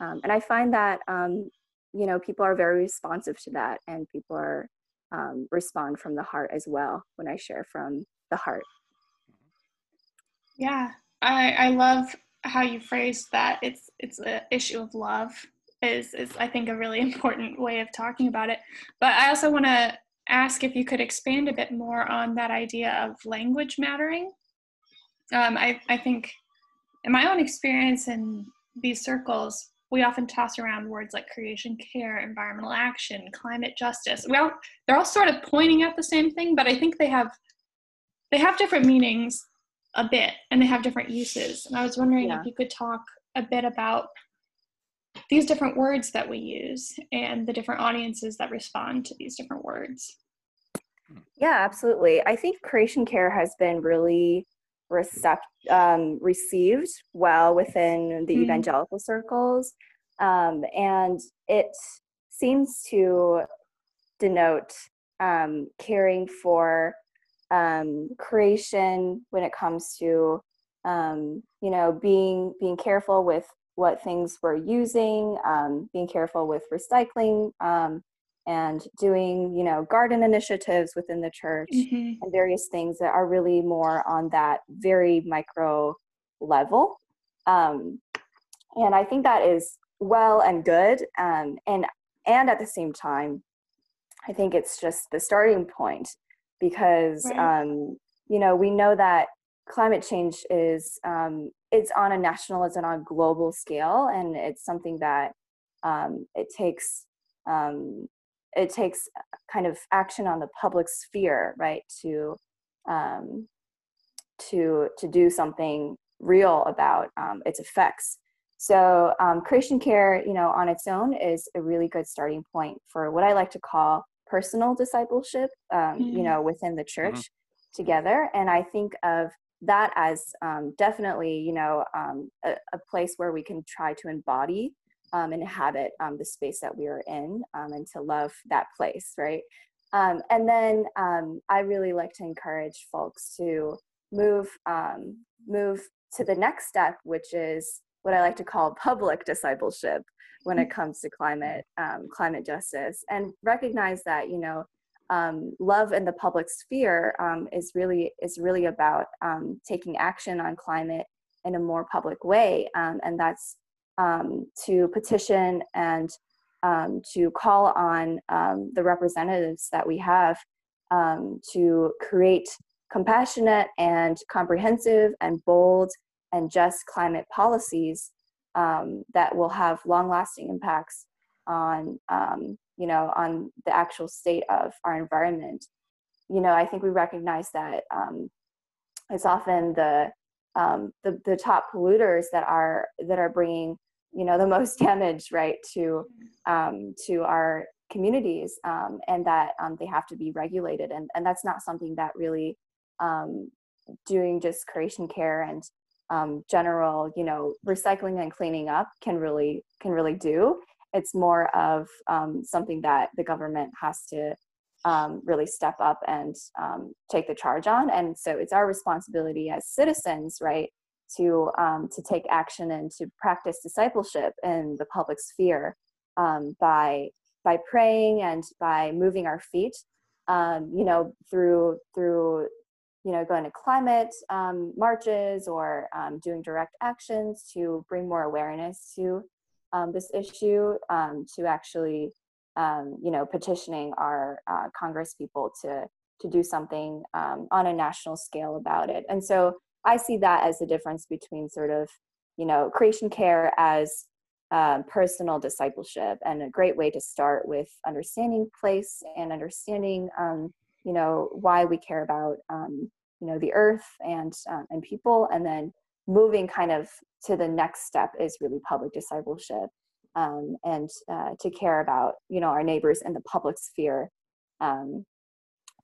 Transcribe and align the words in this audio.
Um, 0.00 0.20
and 0.22 0.32
I 0.32 0.40
find 0.40 0.72
that 0.74 1.00
you 1.08 2.06
know 2.06 2.18
people 2.18 2.44
are 2.44 2.56
very 2.56 2.80
responsive 2.80 3.40
to 3.44 3.50
that, 3.52 3.80
and 3.86 4.08
people 4.08 4.36
are 4.36 4.68
respond 5.50 5.98
from 5.98 6.14
the 6.14 6.22
heart 6.22 6.50
as 6.52 6.64
well 6.66 7.04
when 7.16 7.28
I 7.28 7.36
share 7.36 7.64
from 7.70 8.04
the 8.30 8.36
heart. 8.36 8.62
Yeah, 10.56 10.90
I, 11.22 11.52
I 11.52 11.68
love 11.70 12.14
how 12.42 12.62
you 12.62 12.80
phrased 12.80 13.28
that. 13.32 13.58
It's 13.62 13.88
it's 13.98 14.18
an 14.18 14.42
issue 14.50 14.80
of 14.80 14.94
love 14.94 15.32
is 15.82 16.14
is 16.14 16.30
I 16.38 16.46
think 16.46 16.68
a 16.68 16.76
really 16.76 17.00
important 17.12 17.60
way 17.60 17.80
of 17.80 17.88
talking 17.94 18.28
about 18.28 18.50
it. 18.50 18.58
But 19.00 19.12
I 19.12 19.28
also 19.28 19.50
want 19.50 19.66
to 19.66 19.96
ask 20.28 20.62
if 20.62 20.74
you 20.74 20.84
could 20.84 21.00
expand 21.00 21.48
a 21.48 21.52
bit 21.52 21.72
more 21.72 22.06
on 22.10 22.34
that 22.36 22.50
idea 22.50 22.92
of 23.04 23.16
language 23.24 23.76
mattering. 23.78 24.30
Um, 25.32 25.56
I 25.56 25.80
I 25.88 25.96
think 25.96 26.32
in 27.04 27.12
my 27.12 27.30
own 27.30 27.40
experience 27.40 28.08
in 28.08 28.46
these 28.80 29.02
circles, 29.04 29.70
we 29.90 30.02
often 30.02 30.26
toss 30.26 30.58
around 30.58 30.88
words 30.88 31.14
like 31.14 31.28
creation 31.28 31.76
care, 31.92 32.18
environmental 32.18 32.72
action, 32.72 33.28
climate 33.32 33.74
justice. 33.76 34.24
Well, 34.28 34.52
they're 34.86 34.96
all 34.96 35.04
sort 35.04 35.28
of 35.28 35.42
pointing 35.42 35.82
at 35.82 35.96
the 35.96 36.02
same 36.02 36.30
thing, 36.30 36.54
but 36.54 36.66
I 36.66 36.78
think 36.78 36.98
they 36.98 37.08
have 37.08 37.30
they 38.30 38.38
have 38.38 38.56
different 38.56 38.86
meanings 38.86 39.44
a 39.96 40.08
bit 40.08 40.32
and 40.50 40.62
they 40.62 40.66
have 40.66 40.82
different 40.82 41.10
uses. 41.10 41.66
And 41.66 41.76
I 41.76 41.82
was 41.82 41.98
wondering 41.98 42.28
yeah. 42.28 42.40
if 42.40 42.46
you 42.46 42.54
could 42.54 42.70
talk 42.70 43.00
a 43.34 43.42
bit 43.42 43.64
about 43.64 44.06
these 45.28 45.46
different 45.46 45.76
words 45.76 46.10
that 46.12 46.28
we 46.28 46.38
use 46.38 46.92
and 47.12 47.46
the 47.46 47.52
different 47.52 47.80
audiences 47.80 48.36
that 48.36 48.50
respond 48.50 49.04
to 49.06 49.14
these 49.18 49.36
different 49.36 49.64
words. 49.64 50.18
Yeah, 51.36 51.58
absolutely. 51.60 52.22
I 52.26 52.36
think 52.36 52.60
creation 52.62 53.04
care 53.04 53.30
has 53.30 53.54
been 53.58 53.80
really 53.80 54.46
recept- 54.90 55.38
um, 55.68 56.18
received 56.20 56.88
well 57.12 57.54
within 57.54 58.24
the 58.26 58.34
mm-hmm. 58.34 58.42
evangelical 58.44 58.98
circles. 58.98 59.72
Um, 60.18 60.64
and 60.76 61.18
it 61.48 61.68
seems 62.28 62.82
to 62.90 63.42
denote 64.18 64.72
um, 65.18 65.68
caring 65.78 66.26
for 66.26 66.94
um, 67.50 68.10
creation 68.18 69.24
when 69.30 69.42
it 69.42 69.52
comes 69.52 69.96
to 69.98 70.40
um, 70.84 71.42
you 71.60 71.70
know 71.70 71.92
being 71.92 72.54
being 72.60 72.76
careful 72.76 73.24
with 73.24 73.46
what 73.80 74.04
things 74.04 74.38
we're 74.42 74.56
using 74.56 75.38
um, 75.42 75.88
being 75.94 76.06
careful 76.06 76.46
with 76.46 76.62
recycling 76.70 77.50
um, 77.60 78.04
and 78.46 78.86
doing 78.98 79.56
you 79.56 79.64
know 79.64 79.86
garden 79.90 80.22
initiatives 80.22 80.92
within 80.94 81.22
the 81.22 81.30
church 81.30 81.70
mm-hmm. 81.74 82.22
and 82.22 82.30
various 82.30 82.68
things 82.70 82.98
that 82.98 83.10
are 83.10 83.26
really 83.26 83.62
more 83.62 84.06
on 84.06 84.28
that 84.28 84.60
very 84.68 85.22
micro 85.22 85.94
level 86.40 86.98
um, 87.46 87.98
and 88.76 88.94
i 88.94 89.02
think 89.02 89.24
that 89.24 89.42
is 89.42 89.78
well 89.98 90.42
and 90.42 90.62
good 90.62 91.02
um, 91.18 91.56
and 91.66 91.86
and 92.26 92.50
at 92.50 92.58
the 92.58 92.66
same 92.66 92.92
time 92.92 93.42
i 94.28 94.32
think 94.32 94.52
it's 94.52 94.78
just 94.78 95.10
the 95.10 95.18
starting 95.18 95.64
point 95.64 96.08
because 96.60 97.24
right. 97.24 97.62
um, 97.62 97.96
you 98.28 98.38
know 98.38 98.54
we 98.54 98.68
know 98.68 98.94
that 98.94 99.28
climate 99.70 100.04
change 100.08 100.44
is 100.50 100.98
um, 101.04 101.50
it's 101.70 101.90
on 101.96 102.12
a 102.12 102.18
national 102.18 102.64
it's 102.64 102.76
on 102.76 102.84
a 102.84 103.02
global 103.04 103.52
scale 103.52 104.08
and 104.12 104.36
it's 104.36 104.64
something 104.64 104.98
that 104.98 105.32
um, 105.82 106.26
it 106.34 106.48
takes 106.56 107.06
um, 107.48 108.08
it 108.56 108.70
takes 108.70 109.08
kind 109.52 109.66
of 109.66 109.78
action 109.92 110.26
on 110.26 110.40
the 110.40 110.48
public 110.60 110.88
sphere 110.88 111.54
right 111.58 111.82
to 112.02 112.36
um, 112.88 113.48
to 114.50 114.88
to 114.98 115.08
do 115.08 115.30
something 115.30 115.96
real 116.20 116.64
about 116.66 117.10
um, 117.16 117.42
its 117.46 117.60
effects. 117.60 118.18
So 118.58 119.14
um, 119.20 119.40
creation 119.40 119.80
care, 119.80 120.22
you 120.26 120.34
know, 120.34 120.50
on 120.50 120.68
its 120.68 120.86
own 120.86 121.14
is 121.14 121.48
a 121.54 121.62
really 121.62 121.88
good 121.88 122.06
starting 122.06 122.44
point 122.52 122.78
for 122.88 123.10
what 123.10 123.24
I 123.24 123.32
like 123.32 123.50
to 123.52 123.58
call 123.58 124.04
personal 124.26 124.74
discipleship, 124.74 125.48
um, 125.72 125.78
mm-hmm. 125.78 126.02
you 126.18 126.22
know, 126.22 126.42
within 126.42 126.76
the 126.76 126.84
church 126.84 127.14
mm-hmm. 127.14 127.82
together. 127.82 128.28
And 128.34 128.50
I 128.50 128.62
think 128.62 128.92
of 129.02 129.30
that 129.62 129.92
as 129.96 130.32
um, 130.42 130.74
definitely, 130.78 131.38
you 131.38 131.52
know, 131.52 131.84
um, 131.94 132.30
a, 132.44 132.54
a, 132.72 132.78
place 132.90 133.14
where 133.16 133.32
we 133.32 133.42
can 133.42 133.62
try 133.68 133.92
to 133.94 134.08
embody 134.08 134.72
um, 135.12 135.32
inhabit 135.32 135.90
um, 136.00 136.16
the 136.16 136.24
space 136.24 136.60
that 136.60 136.76
we 136.76 136.86
are 136.86 137.02
in 137.06 137.42
um, 137.54 137.72
and 137.72 137.86
to 137.88 138.00
love 138.00 138.32
that 138.48 138.66
place, 138.76 139.12
right? 139.18 139.42
Um, 139.92 140.22
and 140.30 140.48
then 140.48 140.84
um, 140.96 141.40
I 141.48 141.60
really 141.60 141.92
like 141.92 142.12
to 142.14 142.24
encourage 142.24 142.86
folks 142.90 143.34
to 143.36 143.76
move 144.12 144.48
move 145.46 145.80
to 146.16 146.24
the 146.24 146.34
next 146.34 146.68
step, 146.68 146.98
which 147.04 147.32
is 147.32 147.80
what 148.02 148.14
I 148.14 148.20
like 148.20 148.36
to 148.36 148.44
call 148.44 148.74
public 148.82 149.24
discipleship 149.24 150.02
when 150.44 150.58
it 150.58 150.70
comes 150.70 151.00
to 151.00 151.10
climate 151.10 151.64
um, 151.76 152.08
climate 152.10 152.46
justice, 152.46 153.04
and 153.10 153.32
recognize 153.42 154.02
that 154.04 154.30
you 154.30 154.38
know 154.38 154.64
um, 155.10 155.52
love 155.58 155.92
in 155.92 156.04
the 156.04 156.12
public 156.12 156.48
sphere 156.48 157.14
um, 157.18 157.48
is 157.52 157.72
really 157.74 158.12
is 158.22 158.38
really 158.38 158.66
about 158.66 159.06
taking 159.68 159.96
action 159.96 160.40
on 160.40 160.56
climate 160.56 161.06
in 161.44 161.54
a 161.54 161.58
more 161.58 161.86
public 161.90 162.24
way, 162.24 162.68
and 162.74 163.18
that's 163.18 163.56
um, 163.98 164.46
to 164.66 164.88
petition 164.88 165.62
and 165.74 166.10
um, 166.62 167.02
to 167.12 167.30
call 167.32 167.66
on 167.72 168.20
um, 168.28 168.70
the 168.74 168.82
representatives 168.82 169.68
that 169.72 169.86
we 169.86 169.98
have 169.98 170.38
um, 170.90 171.40
to 171.52 171.92
create 172.00 172.48
compassionate 172.90 173.68
and 173.78 174.18
comprehensive 174.30 175.12
and 175.20 175.44
bold 175.44 175.90
and 176.32 176.50
just 176.50 176.84
climate 176.86 177.26
policies 177.34 178.10
um, 178.54 179.04
that 179.14 179.34
will 179.34 179.48
have 179.48 179.80
long-lasting 179.86 180.48
impacts 180.48 181.06
on 181.46 181.98
um, 182.08 182.58
you 182.80 182.86
know 182.86 183.12
on 183.16 183.52
the 183.66 183.74
actual 183.74 184.08
state 184.08 184.44
of 184.48 184.72
our 184.84 184.96
environment. 184.98 185.64
You 186.28 186.40
know 186.40 186.52
i 186.52 186.64
think 186.64 186.82
we 186.82 186.90
recognize 186.90 187.48
that 187.52 187.82
um, 187.94 188.30
it's 189.10 189.26
often 189.26 189.74
the 189.74 190.10
um, 190.56 190.92
the, 191.04 191.20
the 191.24 191.36
top 191.36 191.66
polluters 191.72 192.26
that 192.32 192.44
are 192.44 192.88
that 193.08 193.18
are 193.18 193.28
bringing 193.28 193.76
you 194.12 194.24
know 194.24 194.38
the 194.38 194.46
most 194.56 194.78
damage 194.78 195.30
right 195.32 195.56
to 195.74 196.04
um, 196.46 196.94
to 197.06 197.22
our 197.22 197.66
communities 197.90 198.58
um, 198.64 199.00
and 199.08 199.26
that 199.26 199.50
um, 199.62 199.76
they 199.78 199.86
have 199.86 200.06
to 200.06 200.16
be 200.16 200.30
regulated. 200.30 200.90
And, 200.90 201.10
and 201.14 201.26
that's 201.26 201.44
not 201.44 201.62
something 201.62 201.94
that 201.96 202.12
really 202.14 202.56
um, 203.00 203.50
doing 204.06 204.40
just 204.40 204.66
creation 204.66 205.08
care 205.08 205.42
and 205.42 205.62
um, 206.10 206.44
general 206.50 207.12
you 207.16 207.24
know 207.24 207.54
recycling 207.66 208.20
and 208.20 208.32
cleaning 208.32 208.68
up 208.68 208.88
can 209.00 209.16
really 209.16 209.64
can 209.80 209.92
really 209.92 210.14
do 210.14 210.60
it's 210.92 211.14
more 211.14 211.54
of 211.56 211.88
um, 212.08 212.42
something 212.44 212.80
that 212.82 213.10
the 213.16 213.24
government 213.24 213.72
has 213.80 214.04
to 214.10 214.34
really 215.24 215.46
step 215.46 215.76
up 215.80 216.00
and 216.06 216.34
take 217.10 217.28
the 217.28 217.34
charge 217.34 217.66
on. 217.66 217.90
And 217.90 218.16
so 218.18 218.32
it's 218.32 218.52
our 218.52 218.66
responsibility 218.66 219.50
as 219.50 219.66
citizens 219.66 220.38
right 220.40 220.70
to 221.16 221.50
um, 221.58 221.88
to 221.94 222.02
take 222.02 222.24
action 222.30 222.70
and 222.70 222.90
to 222.92 223.06
practice 223.18 223.58
discipleship 223.62 224.34
in 224.42 224.76
the 224.78 224.84
public 224.86 225.18
sphere 225.20 225.76
um, 226.16 226.56
by 226.60 227.08
by 227.44 227.58
praying 227.70 228.22
and 228.22 228.44
by 228.58 228.92
moving 228.92 229.26
our 229.26 229.40
feet 229.40 229.76
um, 230.28 230.70
you 230.74 230.84
know 230.84 231.12
through 231.30 231.78
through 231.94 232.46
you 233.04 233.12
know 233.12 233.24
going 233.24 233.44
to 233.44 233.50
climate 233.50 234.14
um, 234.30 234.72
marches 234.76 235.48
or 235.48 235.88
um, 235.96 236.20
doing 236.22 236.42
direct 236.42 236.76
actions 236.82 237.50
to 237.52 237.84
bring 237.88 238.08
more 238.08 238.22
awareness 238.22 238.92
to 238.94 239.22
um, 239.72 239.92
this 239.92 240.10
issue 240.14 240.74
to 240.90 241.46
actually 241.46 242.12
you 243.02 243.10
know 243.10 243.24
petitioning 243.24 243.92
our 243.96 244.38
uh, 244.46 244.68
congress 244.78 245.14
people 245.14 245.50
to 245.62 245.86
to 246.20 246.28
do 246.28 246.42
something 246.42 247.02
on 247.14 247.66
a 247.66 247.72
national 247.72 248.16
scale 248.16 248.56
about 248.56 248.90
it. 248.90 249.04
And 249.08 249.24
so 249.24 249.56
I 249.84 249.96
see 249.96 250.16
that 250.18 250.44
as 250.46 250.58
the 250.58 250.66
difference 250.66 251.06
between 251.06 251.48
sort 251.48 251.70
of, 251.70 251.88
you 252.36 252.46
know, 252.46 252.70
creation 252.72 253.10
care 253.10 253.52
as 253.56 254.06
um, 254.50 254.84
personal 254.88 255.38
discipleship 255.38 256.18
and 256.24 256.42
a 256.42 256.50
great 256.50 256.76
way 256.76 256.90
to 256.90 257.00
start 257.00 257.46
with 257.46 257.68
understanding 257.86 258.50
place 258.60 259.02
and 259.16 259.32
understanding, 259.32 260.08
um, 260.18 260.52
you 260.84 260.92
know, 260.92 261.28
why 261.32 261.64
we 261.64 261.78
care 261.78 262.02
about, 262.02 262.36
um, 262.48 262.90
you 263.20 263.26
know, 263.26 263.38
the 263.38 263.52
earth 263.52 263.84
and 264.00 264.32
uh, 264.50 264.62
and 264.70 264.82
people, 264.82 265.28
and 265.32 265.44
then 265.44 265.72
moving 266.06 266.48
kind 266.48 266.72
of 266.72 266.88
to 267.26 267.36
the 267.36 267.48
next 267.48 267.86
step 267.86 268.12
is 268.18 268.38
really 268.40 268.60
public 268.68 268.92
discipleship 268.92 269.68
um, 270.16 270.56
and 270.64 270.88
uh, 271.10 271.30
to 271.40 271.50
care 271.50 271.80
about, 271.80 272.14
you 272.28 272.40
know, 272.40 272.48
our 272.48 272.62
neighbors 272.62 273.02
in 273.04 273.12
the 273.12 273.20
public 273.22 273.58
sphere, 273.58 274.10
um, 274.60 275.04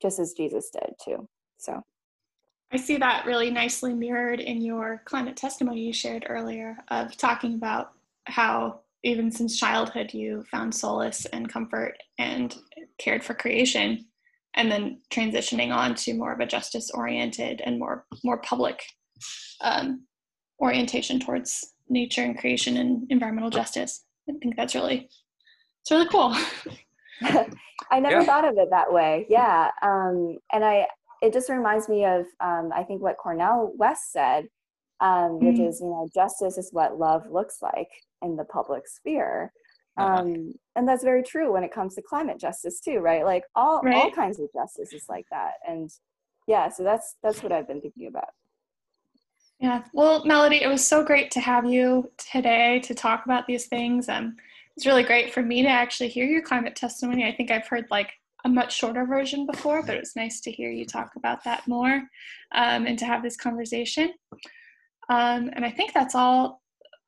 just 0.00 0.18
as 0.18 0.32
Jesus 0.32 0.70
did 0.70 0.90
too. 1.04 1.28
So. 1.58 1.82
I 2.72 2.78
see 2.78 2.96
that 2.96 3.26
really 3.26 3.50
nicely 3.50 3.94
mirrored 3.94 4.40
in 4.40 4.60
your 4.60 5.02
climate 5.04 5.36
testimony 5.36 5.82
you 5.82 5.92
shared 5.92 6.26
earlier 6.28 6.76
of 6.88 7.16
talking 7.16 7.54
about 7.54 7.92
how 8.24 8.80
even 9.04 9.30
since 9.30 9.58
childhood 9.58 10.12
you 10.12 10.44
found 10.50 10.74
solace 10.74 11.26
and 11.26 11.48
comfort 11.48 11.96
and 12.18 12.56
cared 12.98 13.22
for 13.22 13.34
creation 13.34 14.04
and 14.54 14.70
then 14.70 15.00
transitioning 15.10 15.72
on 15.72 15.94
to 15.94 16.14
more 16.14 16.32
of 16.32 16.40
a 16.40 16.46
justice 16.46 16.90
oriented 16.90 17.62
and 17.64 17.78
more 17.78 18.04
more 18.24 18.38
public 18.38 18.82
um, 19.60 20.04
orientation 20.60 21.20
towards 21.20 21.74
nature 21.88 22.22
and 22.22 22.38
creation 22.38 22.76
and 22.76 23.06
environmental 23.10 23.50
justice 23.50 24.04
i 24.28 24.32
think 24.42 24.56
that's 24.56 24.74
really 24.74 25.08
it's 25.82 25.90
really 25.90 26.08
cool 26.08 26.34
i 27.90 28.00
never 28.00 28.20
yeah. 28.20 28.24
thought 28.24 28.46
of 28.46 28.56
it 28.58 28.68
that 28.70 28.92
way 28.92 29.26
yeah 29.28 29.70
um, 29.82 30.36
and 30.52 30.64
i 30.64 30.86
it 31.22 31.32
just 31.32 31.48
reminds 31.48 31.88
me 31.88 32.04
of 32.04 32.26
um, 32.40 32.70
I 32.74 32.82
think 32.82 33.02
what 33.02 33.16
Cornel 33.16 33.72
West 33.76 34.12
said, 34.12 34.48
um, 35.00 35.38
which 35.40 35.56
mm. 35.56 35.68
is 35.68 35.80
you 35.80 35.86
know 35.86 36.08
justice 36.14 36.58
is 36.58 36.70
what 36.72 36.98
love 36.98 37.30
looks 37.30 37.58
like 37.62 37.88
in 38.22 38.36
the 38.36 38.44
public 38.44 38.86
sphere. 38.86 39.52
Uh-huh. 39.98 40.20
Um, 40.20 40.52
and 40.74 40.86
that's 40.86 41.04
very 41.04 41.22
true 41.22 41.52
when 41.52 41.64
it 41.64 41.72
comes 41.72 41.94
to 41.94 42.02
climate 42.02 42.38
justice 42.38 42.80
too, 42.80 42.98
right? 42.98 43.24
Like 43.24 43.44
all 43.54 43.80
right. 43.82 43.96
all 43.96 44.10
kinds 44.10 44.38
of 44.38 44.48
justice 44.52 44.92
is 44.92 45.06
like 45.08 45.24
that, 45.30 45.54
and 45.66 45.90
yeah, 46.46 46.68
so 46.68 46.82
that's 46.82 47.16
that's 47.22 47.42
what 47.42 47.52
I've 47.52 47.68
been 47.68 47.80
thinking 47.80 48.08
about. 48.08 48.28
Yeah, 49.58 49.84
well, 49.94 50.24
Melody, 50.24 50.62
it 50.62 50.68
was 50.68 50.86
so 50.86 51.02
great 51.02 51.30
to 51.30 51.40
have 51.40 51.64
you 51.64 52.10
today 52.18 52.80
to 52.80 52.94
talk 52.94 53.24
about 53.24 53.46
these 53.46 53.66
things. 53.66 54.08
Um, 54.08 54.36
it's 54.76 54.84
really 54.84 55.02
great 55.02 55.32
for 55.32 55.42
me 55.42 55.62
to 55.62 55.68
actually 55.68 56.08
hear 56.08 56.26
your 56.26 56.42
climate 56.42 56.76
testimony. 56.76 57.26
I 57.26 57.34
think 57.34 57.50
I've 57.50 57.66
heard 57.66 57.86
like 57.90 58.12
a 58.44 58.48
much 58.50 58.76
shorter 58.76 59.06
version 59.06 59.46
before, 59.46 59.82
but 59.82 59.96
it 59.96 60.00
was 60.00 60.14
nice 60.14 60.40
to 60.42 60.52
hear 60.52 60.70
you 60.70 60.84
talk 60.84 61.12
about 61.16 61.42
that 61.44 61.66
more 61.66 62.02
um, 62.54 62.86
and 62.86 62.98
to 62.98 63.06
have 63.06 63.22
this 63.22 63.36
conversation. 63.36 64.12
Um, 65.08 65.50
and 65.54 65.64
I 65.64 65.70
think 65.70 65.94
that's 65.94 66.14
all 66.14 66.60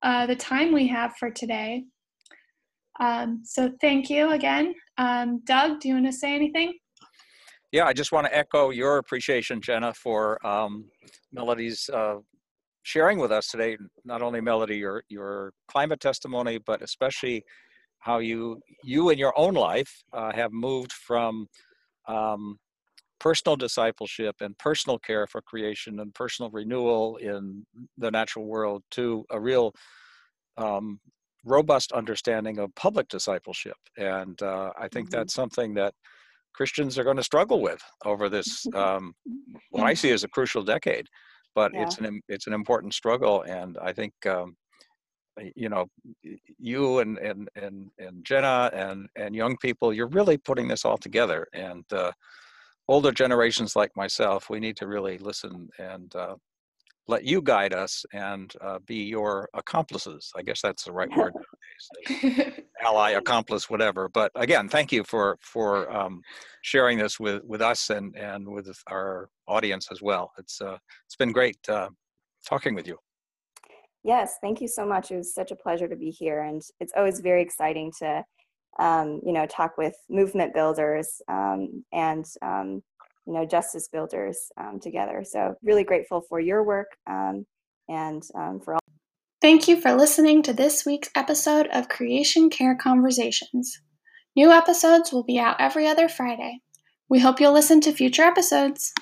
uh, 0.03 0.27
the 0.27 0.37
time 0.37 0.73
we 0.73 0.87
have 0.89 1.17
for 1.17 1.31
today. 1.31 1.85
Um, 2.99 3.43
so 3.45 3.71
thank 3.81 4.09
you 4.09 4.31
again. 4.31 4.75
Um, 4.97 5.43
Doug, 5.45 5.81
do 5.81 5.89
you 5.89 5.95
want 5.95 6.07
to 6.07 6.13
say 6.13 6.35
anything? 6.35 6.75
Yeah, 7.73 7.85
I 7.85 7.93
just 7.93 8.11
want 8.11 8.27
to 8.27 8.35
echo 8.35 8.71
your 8.71 8.97
appreciation, 8.97 9.61
Jenna, 9.61 9.93
for 9.93 10.45
um, 10.47 10.87
Melody's 11.33 11.91
uh, 11.93 12.17
sharing 12.83 13.19
with 13.19 13.33
us 13.33 13.49
today, 13.49 13.77
not 14.05 14.23
only 14.23 14.41
Melody, 14.41 14.77
your, 14.77 15.03
your 15.09 15.53
climate 15.69 16.01
testimony, 16.01 16.59
but 16.59 16.83
especially 16.83 17.45
how 18.01 18.19
you 18.19 18.61
you 18.85 19.11
in 19.11 19.19
your 19.19 19.39
own 19.39 19.55
life 19.55 20.03
uh, 20.13 20.33
have 20.33 20.53
moved 20.53 20.93
from 20.93 21.47
um, 22.07 22.59
personal 23.21 23.57
discipleship 23.57 24.37
and 24.41 24.57
personal 24.59 24.99
care 24.99 25.27
for 25.27 25.43
creation 25.43 26.01
and 26.01 26.15
personal 26.15 26.51
renewal 26.51 27.17
in 27.17 27.67
the 27.97 28.11
natural 28.11 28.47
world 28.47 28.83
to 28.91 29.25
a 29.31 29.41
real 29.41 29.73
um, 30.57 31.01
robust 31.45 31.93
understanding 31.93 32.59
of 32.59 32.75
public 32.75 33.09
discipleship 33.09 33.77
and 33.97 34.43
uh, 34.43 34.71
i 34.79 34.89
think 34.89 35.09
mm-hmm. 35.09 35.19
that's 35.19 35.35
something 35.35 35.75
that 35.75 35.95
christians 36.55 36.99
are 36.99 37.05
going 37.05 37.17
to 37.17 37.23
struggle 37.23 37.61
with 37.61 37.81
over 38.05 38.29
this 38.29 38.67
um, 38.75 39.13
what 39.71 39.85
i 39.85 39.95
see 39.95 40.11
as 40.11 40.25
a 40.25 40.29
crucial 40.29 40.63
decade 40.63 41.07
but 41.55 41.73
yeah. 41.73 41.83
it's 41.83 41.99
an 41.99 42.21
it's 42.29 42.47
an 42.47 42.53
important 42.53 42.95
struggle 42.95 43.43
and 43.43 43.77
i 43.83 43.93
think 43.93 44.13
um, 44.27 44.57
you 45.55 45.69
know 45.69 45.87
you 46.59 46.99
and 46.99 47.19
and 47.19 47.49
and 47.57 47.91
and 47.99 48.25
Jenna 48.25 48.71
and 48.73 49.09
and 49.17 49.35
young 49.35 49.57
people 49.59 49.93
you're 49.93 50.09
really 50.09 50.37
putting 50.37 50.69
this 50.69 50.85
all 50.85 50.99
together 50.99 51.47
and 51.53 51.85
uh, 51.93 52.13
older 52.89 53.13
generations 53.13 53.77
like 53.77 53.91
myself 53.97 54.51
we 54.51 54.61
need 54.61 54.77
to 54.77 54.87
really 54.87 55.19
listen 55.19 55.69
and 55.79 56.15
uh, 56.17 56.35
let 57.09 57.25
you 57.25 57.43
guide 57.43 57.73
us 57.73 58.05
and 58.13 58.53
uh, 58.61 58.79
be 58.87 58.97
your 58.97 59.49
accomplices. 59.55 60.31
I 60.37 60.43
guess 60.43 60.61
that's 60.63 60.85
the 60.85 60.93
right 60.93 61.11
word 61.17 61.33
ally, 62.83 63.11
accomplice, 63.11 63.69
whatever. 63.71 64.09
But 64.09 64.31
again, 64.35 64.69
thank 64.69 64.93
you 64.93 65.05
for 65.05 65.39
for 65.41 65.91
um, 65.91 66.23
sharing 66.63 66.99
this 66.99 67.19
with 67.19 67.43
with 67.45 67.63
us 67.63 67.91
and 67.91 68.15
and 68.17 68.47
with 68.47 68.69
our 68.89 69.29
audience 69.47 69.89
as 69.91 70.03
well. 70.03 70.33
It's 70.39 70.61
uh, 70.61 70.79
it's 71.07 71.17
been 71.17 71.33
great 71.33 71.59
uh, 71.69 71.89
talking 72.47 72.75
with 72.75 72.87
you. 72.87 72.99
Yes, 74.05 74.37
thank 74.41 74.61
you 74.61 74.69
so 74.69 74.87
much. 74.87 75.11
It 75.11 75.17
was 75.17 75.35
such 75.35 75.51
a 75.51 75.57
pleasure 75.57 75.89
to 75.89 75.97
be 75.97 76.11
here, 76.11 76.43
and 76.43 76.63
it's 76.81 76.93
always 76.97 77.21
very 77.21 77.43
exciting 77.43 77.93
to, 77.99 78.25
um, 78.79 79.21
you 79.25 79.33
know, 79.33 79.45
talk 79.47 79.77
with 79.77 79.97
movement 80.09 80.55
builders 80.55 81.21
um, 81.29 81.85
and 81.93 82.25
um, 82.43 82.83
you 83.29 83.35
know 83.35 83.45
justice 83.45 83.89
builders 83.89 84.51
um, 84.59 84.81
together. 84.81 85.23
So 85.23 85.55
really 85.63 85.85
grateful 85.85 86.23
for 86.23 86.41
your 86.41 86.65
work 86.65 86.97
um, 87.07 87.45
and 87.89 88.23
um, 88.35 88.59
for 88.59 88.75
all. 88.75 88.81
Thank 89.43 89.69
you 89.69 89.81
for 89.81 89.95
listening 89.95 90.43
to 90.45 90.53
this 90.55 90.85
week's 90.87 91.11
episode 91.15 91.69
of 91.73 91.91
Creation 91.91 92.49
Care 92.49 92.75
Conversations. 92.75 93.81
New 94.35 94.51
episodes 94.51 95.13
will 95.13 95.25
be 95.25 95.39
out 95.39 95.57
every 95.61 95.87
other 95.87 96.09
Friday. 96.09 96.61
We 97.09 97.21
hope 97.21 97.39
you'll 97.39 97.53
listen 97.53 97.81
to 97.83 97.93
future 97.93 98.23
episodes. 98.23 98.93